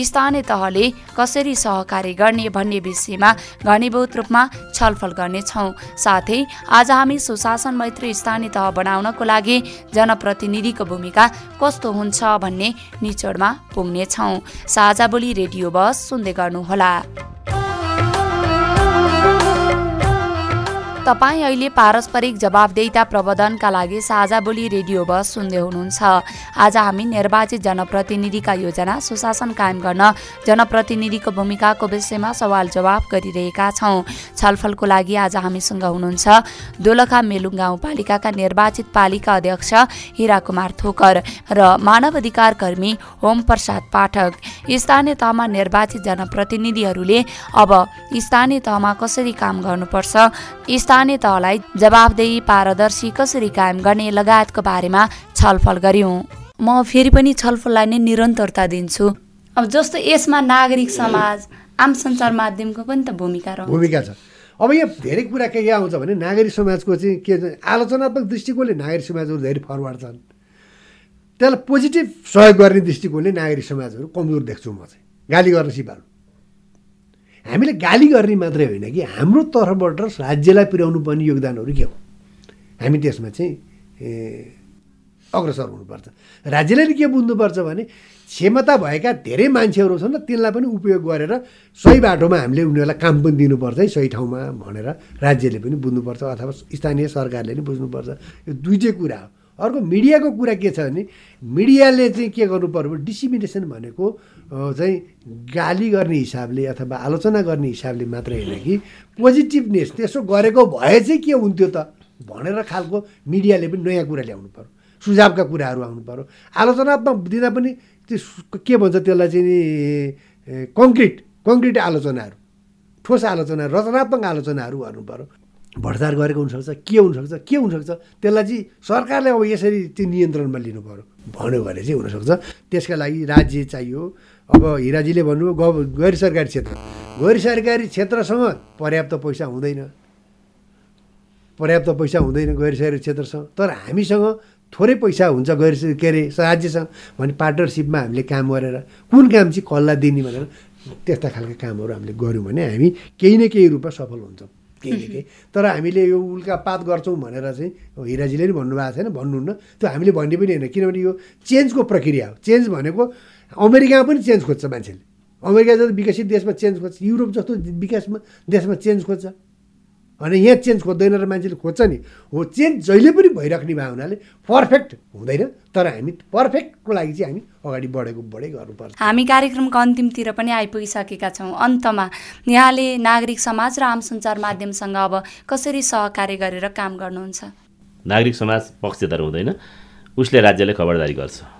स्थानीय 0.00 0.42
तहले 0.42 0.84
कसरी 1.16 1.54
सहकारी 1.54 2.14
गर्ने 2.14 2.48
भन्ने 2.48 2.78
विषयमा 2.80 3.30
घनीभूत 3.64 4.16
रूपमा 4.16 4.42
छलफल 4.74 5.12
गर्नेछौँ। 5.12 5.68
साथै 5.98 6.44
आज 6.70 6.90
हामी 6.90 7.18
सुशासन 7.18 7.74
मैत्री 7.74 8.14
स्थानीय 8.14 8.48
तह 8.48 8.70
बनाउनको 8.72 9.24
लागि 9.24 9.58
जनप्रतिनिधिको 9.94 10.84
भूमिका 10.84 11.26
कस्तो 11.60 11.92
हुन्छ 11.92 12.18
भन्ने 12.40 12.74
निचोडमा 13.02 13.50
पुग्नेछौँ। 13.74 14.40
साझा 14.68 15.06
बोली 15.08 15.32
रेडियो 15.34 15.70
बस 15.70 16.08
सुन्दै 16.08 16.32
गर्नुहोला। 16.32 16.92
तपाईँ 21.10 21.42
अहिले 21.42 21.68
पारस्परिक 21.74 22.36
जवाबदेहिता 22.38 23.02
प्रबन्धनका 23.10 23.68
लागि 23.68 24.00
साझा 24.00 24.38
बोली 24.46 24.66
रेडियो 24.70 25.04
बस 25.04 25.34
सुन्दै 25.34 25.58
हुनुहुन्छ। 25.58 25.98
आज 26.54 26.76
हामी 26.78 27.04
निर्वाचित 27.04 27.60
जनप्रतिनिधिका 27.60 28.52
योजना 28.54 28.94
सुशासन 29.02 29.50
कायम 29.58 29.78
गर्न 29.82 30.02
जनप्रतिनिधिको 30.46 31.30
भूमिकाको 31.34 31.86
विषयमा 31.88 32.30
सवाल 32.32 32.68
जवाब 32.70 33.02
गरिरहेका 33.10 33.70
छौँ। 33.74 34.04
छलफलको 34.38 34.86
लागि 34.86 35.14
आज 35.16 35.36
हामीसँग 35.36 35.84
हुनुहुन्छ 35.84 36.26
दोलखा 36.78 37.22
मेलुङ 37.22 37.54
गाउँपालिकाका 37.58 38.30
निर्वाचित 38.30 38.86
पालिका 38.94 39.34
अध्यक्ष 39.34 39.72
हिरा 40.14 40.38
कुमार 40.46 40.70
थोकर 40.78 41.22
र 41.50 41.76
मानव 41.82 42.22
अधिकार 42.22 42.54
कर्मी 42.54 42.92
होम 43.18 43.42
प्रसाद 43.50 43.82
पाठक। 43.90 44.30
स्थानीय 44.78 45.14
तहमा 45.18 45.46
निर्वाचित 45.58 46.02
जनप्रतिनिधिहरूले 46.06 47.20
अब 47.58 47.70
स्थानीय 48.14 48.60
तहमा 48.62 48.94
कसरी 49.02 49.32
काम 49.34 49.60
गर्नुपर्छ? 49.60 50.14
स्थानीय 50.70 50.98
तहलाई 51.04 51.60
जवाबदेही 51.76 52.40
पारदर्शी 52.44 53.10
कसरी 53.16 53.48
कायम 53.48 53.80
गर्ने 53.80 54.10
लगायतको 54.10 54.60
बारेमा 54.62 55.02
छलफल 55.36 55.78
गर्यौँ। 55.86 56.16
म 56.60 56.82
फेरि 56.84 57.10
पनि 57.10 57.32
छलफललाई 57.32 57.86
नै 57.86 57.98
निरन्तरता 57.98 58.66
दिन्छु। 58.66 59.06
अब 59.56 59.64
जस्तो 59.64 59.98
यसमा 59.98 60.40
नागरिक 60.40 60.90
समाज 60.90 61.38
आम 61.80 61.92
सञ्चार 61.94 62.32
माध्यमको 62.32 62.82
पनि 62.84 63.02
त 63.04 63.10
भूमिका 63.16 63.52
रहन्छ। 63.54 63.70
भूमिका 63.70 64.00
छ। 64.02 64.10
अब 64.60 64.72
यहाँ 64.72 64.88
धेरै 65.00 65.22
कुरा 65.32 65.46
के 65.48 65.62
के 65.64 65.70
आउँछ 65.72 65.94
भने 65.96 66.14
नागरिक 66.20 66.52
समाजको 66.52 66.96
चाहिँ 66.96 67.16
के 67.24 67.34
आलोचनात्मक 67.64 68.24
दृष्टिकोणले 68.28 68.74
नागरिक 68.76 69.04
समाजहरू 69.08 69.38
धेरै 69.40 69.60
फरवार्ड 69.64 69.98
छन्। 70.04 70.18
त्यसलाई 71.40 71.64
पोजिटिभ 71.64 72.06
सहयोग 72.28 72.56
गर्ने 72.60 72.80
दृष्टिकोणले 72.84 73.30
नागरिक 73.32 73.64
समाजहरू 73.64 74.06
कमजोर 74.12 74.42
देख्छु 74.44 74.70
म 74.70 74.84
चाहिँ। 74.84 75.02
गाली 75.28 75.50
गर्न 75.50 75.70
सिपालु 75.72 76.02
हामीले 77.46 77.72
गाली 77.80 78.06
गर्ने 78.08 78.34
मात्रै 78.36 78.66
होइन 78.66 78.86
कि 78.92 79.00
हाम्रो 79.16 79.42
तर्फबाट 79.54 80.00
राज्यलाई 80.20 80.64
पुर्याउनु 80.72 81.00
पर्ने 81.00 81.24
योगदानहरू 81.24 81.72
के 81.72 81.84
हो? 81.84 81.94
हामी 82.80 82.98
त्यसमा 82.98 83.28
चाहिँ 83.30 83.52
अग्रसर 85.32 85.68
हुनुपर्छ। 85.70 86.06
राज्यले 86.46 86.92
के 86.92 87.06
बुझ्नुपर्छ 87.06 87.58
भने 87.58 87.82
क्षमता 88.28 88.76
भएका 88.76 89.10
धेरै 89.26 89.46
मान्छेहरू 89.48 89.98
छन् 89.98 90.14
र 90.14 90.18
तिनलाई 90.26 90.52
पनि 90.52 90.66
उपयोग 90.66 91.02
गरेर 91.06 91.32
सही 91.80 92.00
बाटोमा 92.00 92.36
हामीले 92.36 92.62
उनीहरूलाई 92.62 92.98
काम 92.98 93.22
पनि 93.22 93.36
दिनुपर्छ 93.38 93.78
है 93.78 93.86
सही 93.88 94.08
ठाउँमा 94.10 94.40
भनेर 94.58 94.88
राज्यले 95.22 95.58
पनि 95.64 95.76
बुझ्नुपर्छ 95.78 96.22
अथवा 96.34 96.52
स्थानीय 96.74 97.08
सरकारले 97.08 97.52
पनि 97.54 97.62
बुझ्नुपर्छ। 97.62 98.08
यो 98.48 98.52
दुइटै 98.58 98.92
कुरा 98.98 99.18
हो। 99.18 99.28
अर्को 99.60 99.80
मिडियाको 99.80 100.30
कुरा 100.40 100.54
के 100.56 100.70
छ 100.70 100.78
भने 100.88 101.06
मिडियाले 101.42 102.08
चाहिँ 102.10 102.30
के 102.30 102.46
गर्नु 102.46 102.68
पर्यो 102.74 102.94
डिसिमिनेसन 103.06 103.64
भनेको 103.68 104.06
चाहिँ 104.50 104.96
गाली 105.54 105.88
गर्ने 105.90 106.16
हिसाबले 106.18 106.66
अथवा 106.72 106.96
आलोचना 106.96 107.40
गर्ने 107.48 107.68
हिसाबले 107.68 108.04
मात्रै 108.08 108.44
होइन 108.44 108.58
कि 108.64 108.76
पोजिटिभनेस 109.20 109.92
त्यसो 109.96 110.22
गरेको 110.24 110.66
भए 110.66 111.00
चाहिँ 111.00 111.20
के 111.22 111.32
हुन्थ्यो 111.32 111.68
त? 111.68 111.78
भनेर 112.20 112.62
खालको 112.68 112.96
मिडियाले 113.32 113.68
पनि 113.68 113.82
नयाँ 113.82 114.06
कुरा 114.06 114.22
ल्याउनु 114.28 114.48
पर्यो 114.52 114.70
सुझावका 115.04 115.44
कुराहरू 115.48 115.80
आउनु 115.80 116.02
पर्यो। 116.04 116.24
आलोचनात्मक 116.52 117.16
दिँदा 117.28 117.50
पनि 117.56 117.70
त्यो 118.10 118.60
के 118.60 118.76
भन्छ 118.76 118.96
त्यसलाई 119.00 119.28
चाहिँ 119.32 119.44
नि 119.48 119.58
कङ्क्रिट 120.76 121.14
कङ्क्रिट 121.46 121.76
आलोचनाहरू 121.78 122.36
ठोस 123.04 123.24
आलोचना 123.24 123.64
रचनात्मक 123.72 124.24
आलोचनाहरू 124.24 124.76
गर्नु 124.78 125.02
पर्यो। 125.08 125.26
भ्रष्टाचार 125.78 126.14
गरेको 126.18 126.40
हुनसक्छ 126.40 126.82
के 126.82 126.98
हुनसक्छ 126.98 127.46
के 127.46 127.56
हुनसक्छ? 127.56 127.90
त्यसलाई 128.22 128.44
चाहिँ 128.44 128.62
सरकारले 128.82 129.30
अब 129.30 129.44
यसरी 129.44 129.80
त्यो 129.94 130.06
नियन्त्रणमा 130.10 130.58
लिनु 130.58 130.80
पऱ्यो 130.82 131.04
भन्यो 131.30 131.62
भने 131.62 131.82
चाहिँ 131.86 131.98
हुनसक्छ 132.00 132.30
त्यसका 132.70 132.94
लागि 132.98 133.24
राज्य 133.24 133.64
चाहियो। 133.70 134.02
अब 134.50 134.62
हिराजीले 134.82 135.22
भन्नुभयो 135.22 135.54
गभ 135.54 135.76
गैर 135.94 136.14
सरकारी 136.18 136.48
क्षेत्र। 136.48 136.74
गैर 137.22 137.38
सरकारी 137.38 137.86
क्षेत्रसँग 137.86 138.44
पर्याप्त 138.80 139.14
पैसा 139.22 139.44
हुँदैन। 139.46 139.80
पर्याप्त 141.60 141.88
पैसा 142.00 142.18
हुँदैन 142.18 142.50
गैर 142.58 142.74
सरकारी 142.74 142.98
क्षेत्रसँग। 142.98 143.44
तर 143.54 143.70
हामीसँग 143.86 144.26
थोरै 144.72 144.94
पैसा 144.98 145.26
हुन्छ 145.26 145.50
गैर 145.50 145.74
के 145.94 146.06
अरे 146.08 146.22
राज्यसँग। 146.34 146.86
भने 147.18 147.32
पार्टनरसिपमा 147.38 147.98
हामीले 148.00 148.22
काम 148.26 148.46
गरेर 148.50 148.76
कुन 149.06 149.24
काम 149.30 149.46
चाहिँ 149.54 149.66
कसलाई 149.70 149.96
दिने 150.02 150.22
भनेर 150.26 150.44
त्यस्ता 151.06 151.28
खालका 151.30 151.54
कामहरू 151.62 151.92
हामीले 151.94 152.12
गऱ्यौँ 152.18 152.44
भने 152.44 152.62
हामी 152.74 152.88
केही 153.20 153.36
न 153.38 153.48
केही 153.48 153.68
रूपमा 153.68 153.90
सफल 153.90 154.18
हुन्छौँ। 154.18 154.48
केही 154.82 154.96
न 154.96 155.06
केही 155.12 155.22
तर 155.54 155.64
हामीले 155.66 156.04
यो 156.08 156.18
उल्का 156.18 156.56
पात 156.66 156.80
गर्छौँ 156.88 157.16
भनेर 157.20 157.46
चाहिँ 157.52 157.70
हिराजीले 158.08 158.44
पनि 158.46 158.52
भन्नुभएको 158.52 158.92
छैन 158.96 159.08
भन्नुहुन्न। 159.12 159.50
त्यो 159.80 159.88
हामीले 159.88 160.12
भन्ने 160.12 160.36
पनि 160.36 160.52
होइन 160.56 160.68
किनभने 160.68 161.00
यो 161.00 161.12
चेन्जको 161.46 161.82
प्रक्रिया 161.84 162.26
हो। 162.28 162.34
चेन्ज 162.44 162.68
भनेको 162.68 163.02
अमेरिकामा 163.56 164.02
पनि 164.08 164.20
चेन्ज 164.22 164.42
खोज्छ 164.44 164.64
मान्छेले। 164.64 165.02
अमेरिका 165.42 165.72
जस्तो 165.74 165.94
विकसित 165.94 166.26
देशमा 166.26 166.52
चेन्ज 166.52 166.80
खोज्छ 166.80 166.96
युरोप 167.02 167.30
जस्तो 167.32 167.52
विकासमा 167.80 168.18
देशमा 168.48 168.74
चेन्ज 168.84 169.04
खोज्छ। 169.04 169.26
अनि 170.20 170.36
यहाँ 170.38 170.56
चेन्ज 170.60 170.82
खोज्दैन 170.82 171.14
र 171.16 171.26
मान्छेले 171.26 171.56
खोज्छ 171.56 171.80
नि। 171.80 171.96
हो 172.32 172.44
चेन्ज 172.44 172.86
जहिले 172.86 173.10
पनि 173.16 173.28
भइराख्ने 173.34 173.74
भए 173.74 173.88
हुनाले 173.88 174.16
पर्फेक्ट 174.48 174.90
हुँदैन। 175.16 175.42
तर 175.74 175.86
हामी 175.86 176.12
पर्फेक्टको 176.28 176.92
लागि 176.92 177.12
चाहिँ 177.12 177.32
हामी 177.32 177.40
अगाडि 177.64 177.88
बढेको 177.88 178.22
बढै 178.28 178.48
गर्नुपर्छ। 178.50 178.94
हामी 179.00 179.24
कार्यक्रमको 179.24 179.78
अन्तिमतिर 179.78 180.30
पनि 180.32 180.50
आइपुगिसकेका 180.50 181.28
छौँ। 181.30 181.52
अन्तमा 181.56 182.06
यहाँले 182.48 182.86
नागरिक 183.00 183.40
समाज 183.40 183.78
र 183.80 183.82
आम 183.84 184.00
सञ्चार 184.00 184.38
माध्यमसँग 184.38 184.96
अब 184.96 185.14
कसरी 185.48 185.82
सहकार्य 185.82 186.36
गरेर 186.36 186.68
काम 186.76 186.96
गर्नुहुन्छ? 186.96 187.40
नागरिक 188.04 188.34
समाज 188.34 188.62
पक्षधर 188.82 189.20
हुँदैन। 189.20 189.54
उसले 190.18 190.40
राज्यलाई 190.40 190.74
खबरदारी 190.74 191.14
गर्छ। 191.14 191.59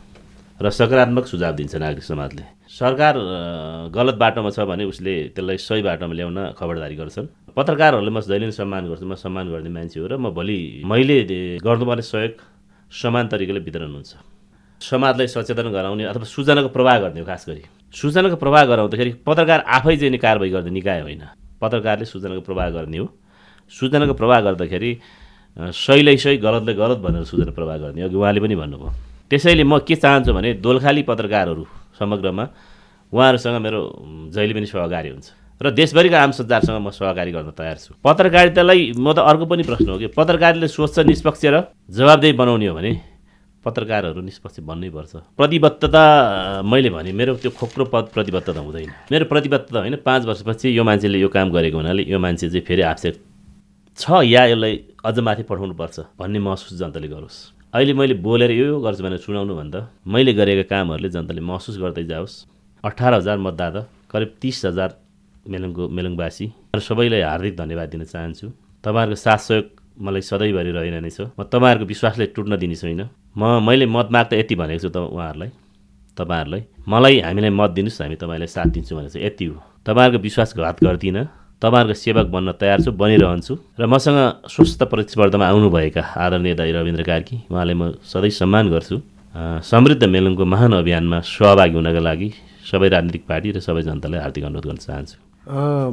र 0.61 0.71
सकारात्मक 0.71 1.25
सुझाव 1.25 1.53
दिन्छ 1.57 1.75
नागरिक 1.81 2.05
समाजले। 2.05 2.45
सरकार 2.69 3.15
गलत 3.97 4.15
बाटोमा 4.21 4.51
छ 4.53 4.61
भने 4.69 4.85
उसले 4.85 5.33
त्यसलाई 5.33 5.57
सही 5.57 5.83
बाटोमा 5.83 6.13
ल्याउन 6.13 6.39
खबरदारी 6.53 6.97
गर्छन्। 7.01 7.57
पत्रकारहरूले 7.57 8.13
म 8.13 8.21
जहिले 8.21 8.45
पनि 8.45 8.53
सम्मान 8.53 8.83
गर्छु 8.93 9.07
म 9.09 9.17
सम्मान 9.17 9.49
गर्ने 9.49 9.71
मान्छे 9.73 10.01
हो 10.01 10.07
र 10.07 10.15
म 10.21 10.29
भोलि 10.37 10.85
मैले 10.85 11.17
गर्नुपर्ने 11.65 12.05
सहयोग 12.05 12.33
समान 12.93 13.25
तरिकाले 13.33 13.61
वितरण 13.65 13.89
हुन्छ। 13.89 14.13
समाजलाई 14.81 15.27
सचेतन 15.33 15.73
गराउने 15.73 16.05
अथवा 16.05 16.29
सूचनाको 16.29 16.69
प्रवाह 16.69 16.97
गर्ने 17.09 17.21
हो 17.21 17.27
खास 17.27 17.45
गरी। 17.49 17.65
सूचनाको 17.97 18.37
प्रवाह 18.37 18.65
गराउँदाखेरि 18.69 19.13
पत्रकार 19.25 19.61
आफै 19.65 19.97
चाहिँ 19.97 20.19
कारवाही 20.21 20.51
गर्ने 20.53 20.71
निकाय 20.77 21.01
होइन। 21.01 21.25
पत्रकारले 21.57 22.05
सूचनाको 22.05 22.45
प्रवाह 22.45 22.69
गर्ने 22.77 22.99
हो। 23.01 23.07
सूचनाको 23.73 24.13
प्रवाह 24.13 24.41
गर्दाखेरि 24.45 24.91
सहीलाई 25.57 26.17
सही 26.21 26.37
गलतलाई 26.37 26.75
गलत 26.77 26.99
भनेर 27.01 27.25
सूचना 27.25 27.53
प्रवाह 27.57 27.77
गर्ने 27.81 28.03
अघि 28.05 28.17
उहाँले 28.17 28.41
पनि 28.41 28.57
भन्नुभयो। 28.61 29.09
त्यसैले 29.31 29.65
म 29.65 29.79
के 29.87 29.95
चाहन्छु 29.95 30.33
भने 30.35 30.55
दोलखाली 30.59 31.03
पत्रकारहरू 31.07 31.65
समग्रमा 31.99 32.45
उहाँहरूसँग 33.13 33.57
मेरो 33.63 33.81
जहिले 34.35 34.55
पनि 34.55 34.67
सहकारी 34.67 35.09
हुन्छ। 35.09 35.29
र 35.61 35.71
देशभरिका 35.71 36.17
आम 36.19 36.31
सञ्चारसँग 36.33 36.81
म 36.81 36.91
सहकारी 36.91 37.31
गर्न 37.31 37.51
तयार 37.55 37.77
छु। 37.79 37.95
पत्रकारितालाई 38.03 38.93
म 38.97 39.13
त 39.13 39.19
अर्को 39.23 39.45
पनि 39.47 39.63
प्रश्न 39.63 39.89
हो 39.89 39.99
कि 39.99 40.07
पत्रकारिताले 40.17 40.69
स्वच्छ 40.69 40.99
निष्पक्ष 41.07 41.43
र 41.47 41.57
जवाबदेही 41.87 42.33
बनाउने 42.35 42.67
हो 42.67 42.75
भने 42.75 42.93
पत्रकारहरू 43.61 44.21
निष्पक्ष 44.25 44.65
बन्नै 44.65 44.89
पर्छ। 44.89 45.37
प्रतिबद्धता 45.37 46.03
मैले 46.65 46.91
भने 46.91 47.13
मेरो 47.13 47.37
त्यो 47.45 47.51
खोक्रो 47.53 47.85
पद 47.93 48.05
प्रतिबद्धता 48.17 48.57
हुँदैन। 48.57 48.91
मेरो 49.13 49.25
प्रतिबद्धता 49.29 49.79
होइन 49.79 49.97
पाँच 50.01 50.23
वर्षपछि 50.27 50.73
यो 50.73 50.83
मान्छेले 50.83 51.19
यो 51.21 51.29
काम 51.29 51.53
गरेको 51.53 51.77
हुनाले 51.77 52.03
यो 52.09 52.19
मान्छे 52.19 52.49
चाहिँ 52.49 52.65
फेरि 52.65 52.83
आवश्यक 52.89 53.15
छ 54.01 54.25
या 54.25 54.43
यसलाई 54.57 54.75
अझ 55.05 55.19
माथि 55.21 55.43
पठाउनुपर्छ 55.45 56.17
भन्ने 56.17 56.39
महसुस 56.41 56.73
जनताले 56.81 57.09
गरोस्। 57.13 57.60
अहिले 57.75 57.93
मैले 57.95 58.15
बोलेर 58.19 58.51
यो 58.51 58.81
गर्छु 58.83 59.03
भनेर 59.05 59.19
सुनाउनु 59.23 59.55
भन्दा 59.55 59.81
मैले 60.03 60.33
गरेका 60.35 60.63
कामहरूले 60.67 61.09
जनताले 61.15 61.41
महसुस 61.41 61.79
गर्दै 61.79 62.03
जाओस्। 62.03 62.35
अठार 62.85 63.15
हजार 63.15 63.39
मतदाता 63.39 63.81
करिब 64.11 64.31
तिस 64.43 64.59
हजार 64.67 64.91
मेलुङको 65.47 65.87
मेलुङवासी 65.89 66.47
सबैलाई 66.83 67.23
हार्दिक 67.23 67.55
धन्यवाद 67.57 67.89
दिन 67.95 68.03
चाहन्छु। 68.11 68.47
तपाईँहरूको 68.85 69.23
साथ 69.23 69.41
सहयोग 69.47 69.67
मलाई 70.03 70.23
सधैँभरि 70.27 70.71
रहिरहने 70.75 71.11
छ। 71.15 71.31
म 71.31 71.47
तपाईँहरूको 71.47 71.87
विश्वासलाई 71.87 72.27
टुट्न 72.35 72.59
दिने 72.59 72.75
छैन। 72.75 73.03
म 73.39 73.63
मैले 73.63 73.87
मत 73.87 74.09
माग्दा 74.11 74.35
यति 74.35 74.55
भनेको 74.59 74.83
छु 74.83 74.91
त 74.91 74.97
उहाँहरूलाई 75.07 75.51
तपाईँहरूलाई। 76.19 76.63
मलाई 76.91 77.17
हामीलाई 77.23 77.55
मत 77.55 77.71
दिनुहोस् 77.71 78.03
हामी 78.03 78.17
तपाईँलाई 78.19 78.51
साथ 78.51 78.69
दिन्छौँ 78.75 78.99
भनेर 78.99 79.11
चाहिँ 79.15 79.27
यति 79.27 79.45
हो। 79.47 79.55
तपाईँहरूको 79.87 80.23
विश्वासघात 80.27 80.77
गर्दिनँ। 80.83 81.25
तपाईँहरूको 81.63 81.95
सेवक 81.95 82.27
बन्न 82.33 82.53
तयार 82.57 82.81
छु 82.81 82.91
बनिरहन्छु 82.93 83.55
र 83.79 83.87
मसँग 83.87 84.19
स्वस्थ 84.49 84.81
प्रतिस्पर्धामा 84.91 85.47
आउनुभएका 85.47 86.03
आदरणीय 86.17 86.55
दाई 86.57 86.73
रविन्द्र 86.73 87.03
कार्की 87.05 87.37
उहाँलाई 87.53 87.77
म 87.77 87.83
सधैँ 88.01 88.33
सम्मान 88.33 88.65
गर्छु। 88.73 88.97
समृद्ध 89.63 90.03
मेलुङको 90.05 90.45
महान 90.45 90.73
अभियानमा 90.81 91.19
सहभागी 91.21 91.75
हुनका 91.77 92.01
लागि 92.01 92.29
सबै 92.65 92.89
राजनीतिक 92.89 93.23
पार्टी 93.29 93.49
र 93.53 93.61
सबै 93.61 93.83
जनतालाई 93.87 94.21
हार्दिक 94.25 94.45
अनुरोध 94.45 94.67
गर्न 94.67 94.81
चाहन्छु। 94.81 95.17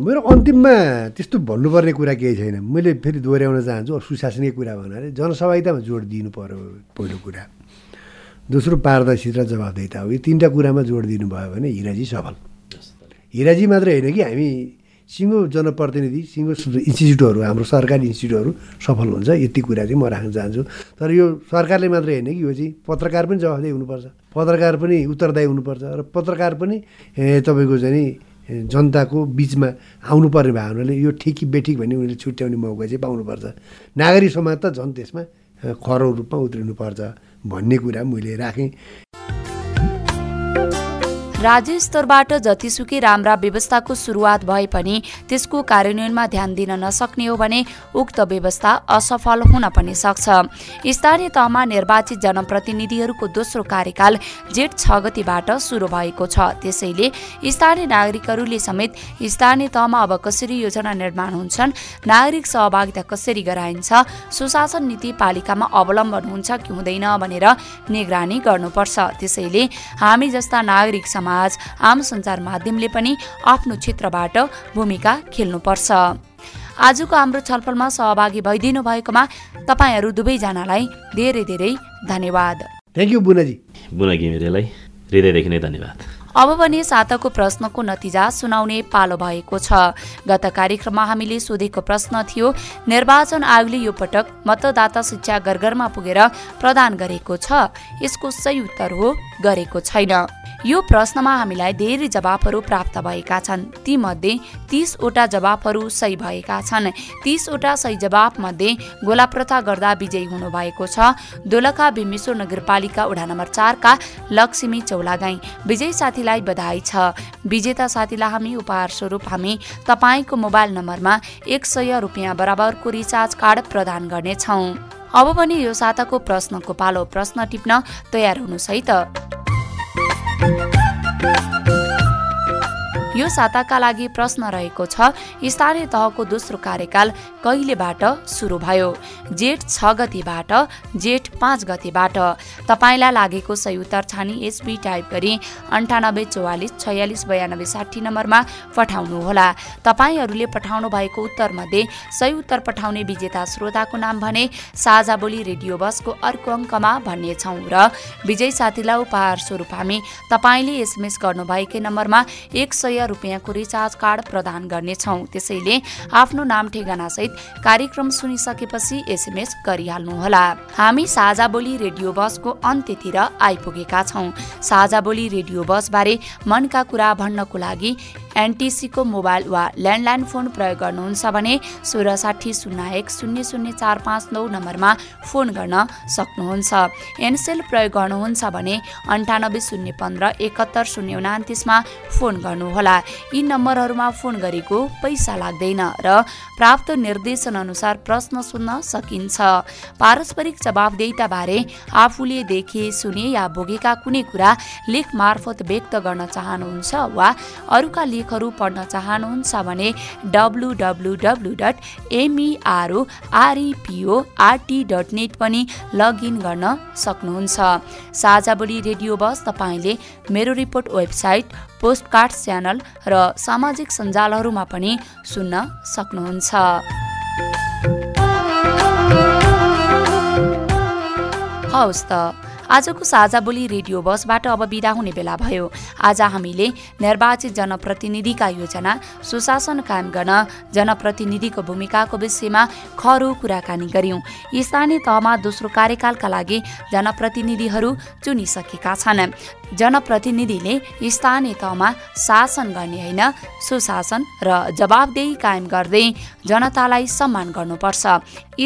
मेरो 0.08 0.20
अन्तिममा 0.32 0.76
त्यस्तो 1.16 1.38
भन्नुपर्ने 1.44 1.94
कुरा 2.00 2.14
केही 2.16 2.36
छैन। 2.40 2.56
मैले 2.64 2.94
फेरि 3.04 3.20
दोहोऱ्याउन 3.20 3.58
चाहन्छु 3.62 4.00
सुशासनीय 4.08 4.52
कुरा 4.58 4.74
भन्नाले 4.80 5.12
जनसहभागितामा 5.20 5.80
जोड 5.84 6.04
दिनु 6.08 6.30
पऱ्यो 6.32 6.58
पहिलो 6.96 7.18
कुरा। 7.26 7.44
दोस्रो 8.48 8.76
पारदर्शिता 8.80 9.42
र 9.42 9.46
जवाबदेता 9.52 10.00
हो। 10.00 10.12
यो 10.12 10.20
तिनवटा 10.24 10.48
कुरामा 10.56 10.82
जोड 10.90 11.04
दिनुभयो 11.12 11.48
भने 11.54 11.68
हिराजी 11.78 12.06
सफल। 12.08 12.36
हिराजी 13.36 13.66
मात्रै 13.68 13.94
होइन 14.00 14.14
कि 14.16 14.22
हामी 14.22 14.48
सिङ्गो 15.08 15.38
जनप्रतिनिधि 15.56 16.22
सिङ्गो 16.34 16.54
इन्स्टिच्युटहरू 16.84 17.40
हाम्रो 17.48 17.64
सरकारी 17.64 18.06
इन्स्टिच्युटहरू 18.12 18.52
सफल 18.84 19.08
हुन्छ 19.16 19.30
यति 19.40 19.62
कुरा 19.64 19.84
चाहिँ 19.88 19.96
म 19.96 20.06
राख्न 20.12 20.32
चाहन्छु। 20.36 20.62
तर 21.00 21.10
यो 21.16 21.26
सरकारले 21.48 21.88
मात्रै 21.88 22.14
होइन 22.20 22.28
कि 22.36 22.44
यो 22.44 22.52
चाहिँ 22.54 22.72
पत्रकार 22.88 23.24
पनि 23.28 23.40
जवाफदेही 23.40 23.72
हुनुपर्छ। 23.72 24.06
पत्रकार 24.36 24.74
पनि 24.84 24.98
उत्तरदायी 25.08 25.48
हुनुपर्छ 25.48 25.84
र 25.84 26.02
पत्रकार 26.12 26.54
पनि 26.60 26.76
तपाईँको 27.48 27.78
चाहिँ 27.80 28.06
जनताको 28.68 29.18
बिचमा 29.38 29.70
आउनुपर्ने 30.08 30.52
भएको 30.52 30.72
हुनाले 30.76 30.94
यो 30.96 31.12
ठिक 31.24 31.38
बेठिक 31.52 31.76
भन्ने 31.80 31.96
उनीहरूले 31.96 32.16
छुट्याउने 32.16 32.58
मौका 32.60 32.86
चाहिँ 32.86 33.02
पाउनुपर्छ। 33.04 33.46
नागरिक 33.96 34.32
समाज 34.32 34.58
त 34.60 34.66
झन् 34.76 34.92
त्यसमा 34.92 35.24
खरो 35.84 36.08
रूपमा 36.20 36.38
उत्रिनुपर्छ 36.46 37.00
भन्ने 37.48 37.78
कुरा 37.80 38.04
मैले 38.04 38.36
राखेँ। 38.36 38.70
राज्य 41.38 41.80
स्तरबाट 41.80 42.34
जतिसुकै 42.46 43.00
राम्रा 43.00 43.34
व्यवस्थाको 43.36 43.96
सुरुवात 43.96 44.46
भए 44.46 44.66
पनि 44.74 45.02
त्यसको 45.30 45.62
कार्यान्वयनमा 45.70 46.26
ध्यान 46.28 46.54
दिन 46.56 46.72
नसक्ने 46.84 47.26
हो 47.26 47.36
भने 47.38 47.60
उक्त 47.94 48.20
व्यवस्था 48.32 48.72
असफल 48.90 49.42
हुन 49.46 49.68
पनि 49.70 49.94
सक्छ। 49.96 50.26
स्थानीय 50.90 51.30
तहमा 51.30 51.64
निर्वाचित 51.68 52.20
जनप्रतिनिधिहरूको 52.20 53.28
दोस्रो 53.30 53.64
कार्यकाल 53.66 54.18
जेठ 54.50 54.72
छ 54.76 54.98
गतिबाट 55.06 55.52
सुरु 55.62 55.88
भएको 55.88 56.26
छ। 56.26 56.58
त्यसैले 56.58 57.12
स्थानीय 57.46 57.86
नागरिकहरूले 57.86 58.60
समेत 58.60 58.98
स्थानीय 59.30 59.68
तहमा 59.70 60.02
अब 60.02 60.18
कसरी 60.26 60.58
योजना 60.58 60.94
निर्माण 60.96 61.34
हुन्छन् 61.34 61.76
नागरिक 62.08 62.46
सहभागिता 62.48 63.02
कसरी 63.14 63.44
गराइन्छ 63.44 63.94
सुशासन 64.34 64.90
नीति 64.90 65.12
पालिकामा 65.22 65.70
अवलम्बन 65.70 66.34
हुन्छ 66.34 66.50
कि 66.66 66.74
हुँदैन 66.74 67.06
भनेर 67.22 67.46
निगरानी 67.94 68.40
गर्नुपर्छ। 68.42 68.98
त्यसैले 69.22 69.64
हामी 70.02 70.30
जस्ता 70.32 70.62
नागरिक 70.66 71.06
समाज 71.28 71.58
आम 71.82 72.02
सञ्चार 72.02 72.40
माध्यमले 72.40 72.88
पनि 72.88 73.16
आफ्नो 73.46 73.76
क्षेत्रबाट 73.76 74.38
भूमिका 74.76 75.14
खेल्नुपर्छ। 75.34 75.92
आजको 76.80 77.16
हाम्रो 77.16 77.40
छलफलमा 77.44 77.88
सहभागी 77.92 78.42
भइदिनु 78.48 78.82
भएकोमा 78.84 79.24
तपाईँहरू 79.68 80.12
दुवैजनालाई 80.16 80.84
धेरै 81.16 81.44
धेरै 81.44 81.72
धन्यवाद। 82.08 82.58
थ्याङ्क 82.96 83.12
यू 83.12 83.20
बुनाजी 83.20 83.56
बुना 83.92 84.14
घिमिरेलाई 84.16 84.66
हृदयदेखि 85.12 85.50
नै 85.50 85.60
धन्यवाद। 85.60 85.98
अब 86.38 86.50
भने 86.54 86.84
साताको 86.84 87.30
प्रश्नको 87.34 87.82
नतिजा 87.82 88.24
सुनाउने 88.30 88.78
पालो 88.94 89.18
भएको 89.18 89.58
छ। 89.58 89.98
गत 90.30 90.46
कार्यक्रममा 90.54 91.04
हामीले 91.10 91.40
सोधेको 91.42 91.82
प्रश्न 91.82 92.22
थियो 92.30 92.54
निर्वाचन 92.86 93.42
आयोगले 93.44 93.78
यो 93.82 93.92
पटक 93.92 94.46
मतदाता 94.46 95.02
शिक्षा 95.02 95.36
गरगरमा 95.42 95.88
पुगेर 95.98 96.20
प्रदान 96.62 96.92
गरेको 97.02 97.36
छ 97.42 97.74
यसको 98.06 98.28
सही 98.30 98.60
उत्तर 98.62 98.92
हो 98.94 99.08
गरेको 99.42 99.80
छैन। 99.82 100.14
यो 100.66 100.80
प्रश्नमा 100.82 101.34
हामीलाई 101.38 101.74
धेरै 101.74 102.08
जवाफहरू 102.10 102.60
प्राप्त 102.62 102.98
भएका 103.06 103.40
छन्। 103.40 103.64
तीमध्ये 103.86 104.34
तीसवटा 104.66 105.26
जवाफहरू 105.30 105.90
सही 105.90 106.16
भएका 106.18 106.58
छन्। 106.62 106.90
तीसवटा 107.24 107.76
सही 107.78 107.96
जवाफ 107.96 108.40
मध्ये 108.40 108.74
गोला 109.06 109.26
प्रथा 109.30 109.60
गर्दा 109.62 109.92
विजयी 110.02 110.26
हुनुभएको 110.26 110.86
छ। 110.88 111.14
दोलखा 111.46 111.90
भीमेश्वर 111.94 112.36
नगरपालिका 112.36 113.06
वडा 113.06 113.26
नम्बर 113.26 113.48
चारका 113.48 113.94
लक्ष्मी 114.34 114.82
चौलागाई 114.82 115.38
विजय 115.68 115.92
साथीलाई 115.94 116.42
बधाई 116.42 116.82
छ। 116.82 117.14
विजेता 117.46 117.88
साथीलाई 117.88 118.30
हामी 118.32 118.56
उपहार 118.58 118.90
स्वरूप 118.90 119.30
हामी 119.30 119.54
तपाईँको 119.86 120.36
मोबाइल 120.36 120.74
नम्बरमा 120.74 121.14
एक 121.48 121.66
सय 121.66 122.00
रुपियाँ 122.02 122.36
बराबरको 122.36 122.90
रिचार्ज 122.90 123.34
कार्ड 123.36 123.66
प्रदान 123.70 124.08
गर्नेछौँ। 124.10 124.66
अब 125.16 125.28
पनि 125.38 125.56
यो 125.64 125.74
साताको 125.74 126.18
प्रश्नको 126.20 126.74
पालो 126.74 127.06
प्रश्न 127.06 127.46
टिप्न 127.46 127.82
तयार 128.12 128.38
हुनुहोस् 128.40 128.70
है 128.70 128.82
त 128.82 129.27
Bye. 130.40 130.87
यो 133.18 133.28
साताका 133.30 133.78
लागि 133.80 134.08
प्रश्न 134.14 134.50
रहेको 134.54 134.86
छ। 134.86 135.10
स्थानीय 135.44 135.86
तहको 135.90 136.26
दोस्रो 136.28 136.58
कार्यकाल 136.60 137.12
कहिलेबाट 137.44 138.04
सुरु 138.30 138.58
भयो? 138.60 138.90
जेठ 139.34 139.60
छ 139.66 139.94
गतिबाट 139.98 140.52
जेठ 140.96 141.24
पाँच 141.42 141.66
गतिबाट। 141.66 142.18
तपाईँलाई 142.70 143.12
लागेको 143.12 143.56
सही 143.56 143.78
उत्तर 143.78 144.04
छानी 144.06 144.36
एसबी 144.48 144.76
टाइप 144.84 145.10
गरी 145.12 145.34
अन्ठानब्बे 145.72 146.24
चौवालिस 146.28 146.72
छयालिस 146.80 147.26
बयानब्बे 147.26 147.66
साठी 147.66 148.02
नम्बरमा 148.06 148.40
पठाउनुहोला। 148.78 149.48
तपाईँहरूले 149.82 150.46
पठाउनु 150.54 150.90
भएको 150.90 151.24
उत्तरमध्ये 151.24 151.82
सही 152.20 152.34
उत्तर 152.38 152.60
पठाउने 152.68 153.04
विजेता 153.04 153.46
श्रोताको 153.48 153.98
नाम 153.98 154.20
भने 154.20 154.50
साझा 154.78 155.16
बोली 155.18 155.42
रेडियो 155.44 155.78
बसको 155.78 156.12
अर्को 156.22 156.52
अङ्कमा 156.52 156.92
भन्नेछौँ 157.02 157.58
र 157.66 157.90
विजय 158.28 158.52
साथीलाई 158.52 159.02
उपहार 159.02 159.38
स्वरूप 159.40 159.74
हामी 159.74 159.98
तपाईँले 160.30 160.78
एसएमएस 160.86 161.18
गर्नुभएकै 161.24 161.80
नम्बरमा 161.80 162.24
एक 162.54 162.74
सय 162.74 163.06
रुपियाँको 163.08 163.52
रिचार्ज 163.52 163.96
कार्ड 163.96 164.22
प्रदान 164.30 164.68
गर्नेछौँ। 164.68 165.26
त्यसैले 165.34 165.82
आफ्नो 166.14 166.44
नाम 166.46 166.70
ठेगानासहित 166.70 167.32
कार्यक्रम 167.64 168.10
सुनिसकेपछि 168.10 169.04
एसएमएस 169.10 169.56
गरिहाल्नुहोला। 169.66 170.44
हामी 170.78 171.06
साझा 171.08 171.48
बोली 171.48 171.76
रेडियो 171.78 172.14
बसको 172.14 172.50
अन्त्यतिर 172.64 173.18
आइपुगेका 173.18 174.04
छौँ। 174.04 174.32
साझा 174.62 175.02
बोली 175.02 175.28
रेडियो 175.30 175.64
बसबारे 175.64 176.18
मनका 176.48 176.84
कुरा 176.84 177.14
भन्नको 177.14 177.58
लागि 177.58 177.96
एनटिसीको 178.38 179.04
मोबाइल 179.04 179.44
वा 179.50 179.64
ल्यान्डलाइन 179.78 180.24
फोन 180.32 180.48
प्रयोग 180.56 180.78
गर्नुहुन्छ 180.80 181.26
भने 181.36 181.54
सोह्र 181.84 182.16
साठी 182.16 182.54
शून्य 182.54 182.84
एक 182.98 183.10
शून्य 183.10 183.44
शून्य 183.44 183.72
चार 183.82 183.98
पाँच 184.06 184.28
नौ 184.34 184.46
नम्बरमा 184.48 184.94
फोन 185.26 185.50
गर्न 185.58 185.76
सक्नुहुन्छ। 186.16 186.72
एनसेल 187.20 187.62
प्रयोग 187.70 187.92
गर्नुहुन्छ 187.98 188.44
भने 188.56 188.76
अन्ठानब्बे 189.10 189.60
शून्य 189.60 189.92
पन्ध्र 190.00 190.24
एकहत्तर 190.40 190.84
शून्य 190.86 191.16
उनातिसमा 191.18 191.78
फोन 192.18 192.36
गर्नुहोला। 192.46 192.98
यी 193.34 193.42
नम्बरहरूमा 193.44 194.10
फोन 194.20 194.36
गरेको 194.38 194.78
पैसा 195.04 195.36
लाग्दैन 195.38 195.82
र 196.06 196.22
प्राप्त 196.58 196.92
निर्देशन 196.98 197.56
अनुसार 197.56 197.96
प्रश्न 198.06 198.42
सुन्न 198.42 198.80
सकिन्छ। 198.84 199.38
पारस्परिक 199.98 200.56
जवाबदेताबारे 200.64 201.60
आफूले 201.96 202.44
देखे 202.54 202.92
सुने 202.92 203.26
या 203.34 203.48
भोगेका 203.50 203.94
कुनै 204.04 204.22
कुरा 204.30 204.50
लेख 204.90 205.08
मार्फत 205.16 205.62
व्यक्त 205.70 205.96
गर्न 206.06 206.26
चाहनुहुन्छ 206.28 206.94
वा 207.18 207.28
अरूका 207.76 208.04
लेख 208.06 208.27
लेखहरू 208.28 208.50
पढ्न 208.60 208.84
चाहनुहुन्छ 208.86 209.56
भने 209.68 209.90
W 210.36 210.70
W 210.82 211.12
W 211.24 211.52
dot 211.62 211.76
M E R O 212.12 213.02
R E P O 213.34 214.16
R T 214.40 214.80
dot 214.92 215.14
net 215.14 215.36
पनि 215.40 215.62
लगइन 215.96 216.36
गर्न 216.40 216.66
सक्नुहुन्छ। 216.96 217.58
साझा 218.14 218.54
बोली 218.60 218.80
रेडियो 218.82 219.16
बस 219.16 219.44
तपाईँले 219.48 219.94
मेरो 220.32 220.54
रिपोर्ट 220.54 220.86
वेबसाइट 220.94 221.46
पोस्टकार्ड 221.82 222.32
च्यानल 222.44 222.78
र 223.08 223.14
सामाजिक 223.38 223.92
सञ्जालहरूमा 223.92 224.64
पनि 224.74 224.92
सुन्न 225.26 225.54
सक्नुहुन्छ। 225.96 226.52
हवस् 231.72 232.06
त। 232.12 232.47
आजको 232.70 233.04
साझा 233.04 233.40
बोली 233.40 233.66
रेडियो 233.68 234.02
बसबाट 234.02 234.48
अब 234.48 234.64
बिदा 234.68 234.92
हुने 234.92 235.12
बेला 235.12 235.36
भयो। 235.38 235.72
आज 236.00 236.22
हामीले 236.24 236.68
निर्वाचित 237.02 237.54
जनप्रतिनिधिका 237.54 238.48
योजना 238.50 239.00
सुशासन 239.24 239.80
कायम 239.82 240.10
गर्न 240.12 240.34
जनप्रतिनिधिको 240.74 241.62
भूमिकाको 241.64 242.18
विषयमा 242.18 242.66
खरो 243.00 243.34
कुराकानी 243.42 243.88
गर्यौं 243.88 244.20
स्थानीय 244.62 245.00
तहमा 245.00 245.36
दोस्रो 245.40 245.70
कार्यकालका 245.70 246.28
लागि 246.28 246.60
जनप्रतिनिधिहरू 246.92 247.96
चुनिसकेका 248.24 248.96
छन्। 248.96 249.32
जनप्रतिनिधिले 249.74 250.80
स्थानीय 251.10 251.54
तहमा 251.62 251.92
शासन 252.18 252.68
गर्ने 252.74 253.02
होइन 253.02 253.22
सुशासन 253.68 254.22
र 254.44 254.50
जवाबदेही 254.80 255.34
कायम 255.44 255.66
गर्दै 255.68 256.06
जनतालाई 256.48 257.08
सम्मान 257.10 257.52
गर्नुपर्छ। 257.52 258.06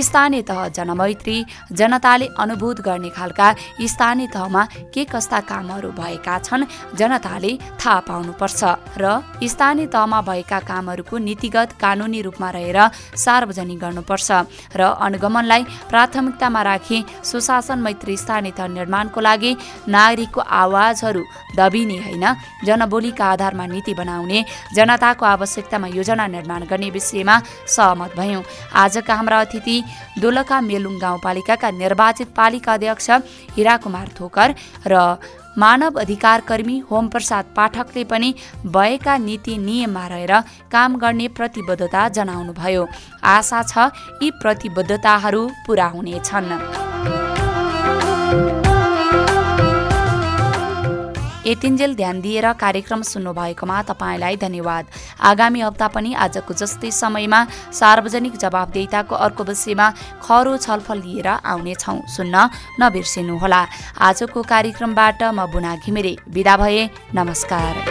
स्थानीय 0.01 0.41
तह 0.49 0.67
जनमैत्री 0.77 1.37
जनताले 1.71 2.27
अनुभूत 2.39 2.79
गर्ने 2.81 3.09
खालका 3.09 3.47
स्थानीय 3.83 4.27
तहमा 4.27 4.63
के 4.93 5.03
कस्ता 5.05 5.39
कामहरू 5.49 5.91
भएका 5.91 6.37
छन् 6.39 6.69
जनताले 6.95 7.51
थाहा 7.81 7.99
पाउनुपर्छ 8.07 8.61
र 8.97 9.05
स्थानीय 9.43 9.87
तहमा 9.87 10.21
भएका 10.21 10.59
कामहरूको 10.69 11.17
नीतिगत 11.27 11.75
कानुनी 11.81 12.21
रूपमा 12.21 12.49
रहेर 12.51 12.79
सार्वजनिक 13.17 13.79
गर्नुपर्छ 13.79 14.29
र 14.75 14.81
अनुगमनलाई 15.01 15.63
प्राथमिकतामा 15.91 16.61
राखी 16.61 16.99
सुशासन 17.23 17.79
मैत्री 17.79 18.17
स्थानीय 18.17 18.51
तह 18.57 18.67
निर्माणको 18.77 19.19
लागि 19.21 19.51
नागरिकको 19.87 20.41
आवाजहरू 20.91 21.23
दबिने 21.55 21.97
होइन। 22.03 22.25
जनबोलीका 22.67 23.25
आधारमा 23.25 23.65
नीति 23.65 23.93
बनाउने 23.95 24.39
जनताको 24.75 25.25
आवश्यकतामा 25.25 25.87
योजना 25.89 26.25
निर्माण 26.27 26.61
गर्ने 26.67 26.89
विषयमा 26.91 27.35
सहमत 27.67 28.11
भयौँ। 28.19 28.43
आजका 28.75 29.13
हाम्रा 29.15 29.39
अतिथि 29.41 29.75
दोलखा 30.19 30.57
मेलुङ 30.61 30.95
गाउँपालिकाका 30.99 31.69
निर्वाचित 31.73 32.27
पालिका 32.35 32.73
अध्यक्ष 32.73 33.09
हिराकुमार 33.55 34.07
थोकर 34.19 34.49
र 34.87 34.95
मानव 35.51 35.99
अधिकार 35.99 36.41
कर्मी 36.47 36.77
होमप्रसाद 36.89 37.45
पाठकले 37.55 38.03
पनि 38.07 38.29
भएका 38.65 39.17
नीति 39.19 39.57
नियममा 39.59 40.05
रहेर 40.07 40.33
काम 40.71 40.95
गर्ने 40.95 41.27
प्रतिबद्धता 41.37 42.07
जनाउनुभयो। 42.09 42.87
आशा 43.25 43.61
छ 43.63 43.91
यी 44.23 44.31
प्रतिबद्धताहरू 44.41 45.43
पूरा 45.67 45.87
हुनेछन्। 45.87 46.49
यतिन्जेल 51.45 51.95
ध्यान 51.95 52.19
दिएर 52.21 52.45
कार्यक्रम 52.53 53.01
सुन्नुभएकोमा 53.01 53.81
तपाईँलाई 53.81 54.35
धन्यवाद। 54.37 54.85
आगामी 55.19 55.61
हप्ता 55.61 55.87
पनि 55.87 56.13
आजको 56.13 56.53
जस्तै 56.53 56.91
समयमा 56.93 57.39
सार्वजनिक 57.73 58.35
जवाबदेताको 58.37 59.15
अर्को 59.17 59.43
विषयमा 59.43 59.87
खरो 60.21 60.57
छलफल 60.57 61.01
लिएर 61.01 61.27
आउनेछौँ। 61.27 61.97
सुन्न 62.07 62.49
नबिर्सिनुहोला। 62.79 63.61
आजको 63.99 64.41
कार्यक्रमबाट 64.43 65.23
म 65.23 65.49
बुना 65.49 65.75
घिमिरे। 65.81 66.15
विदा 66.29 66.57
भए 66.57 66.89
नमस्कार। 67.15 67.90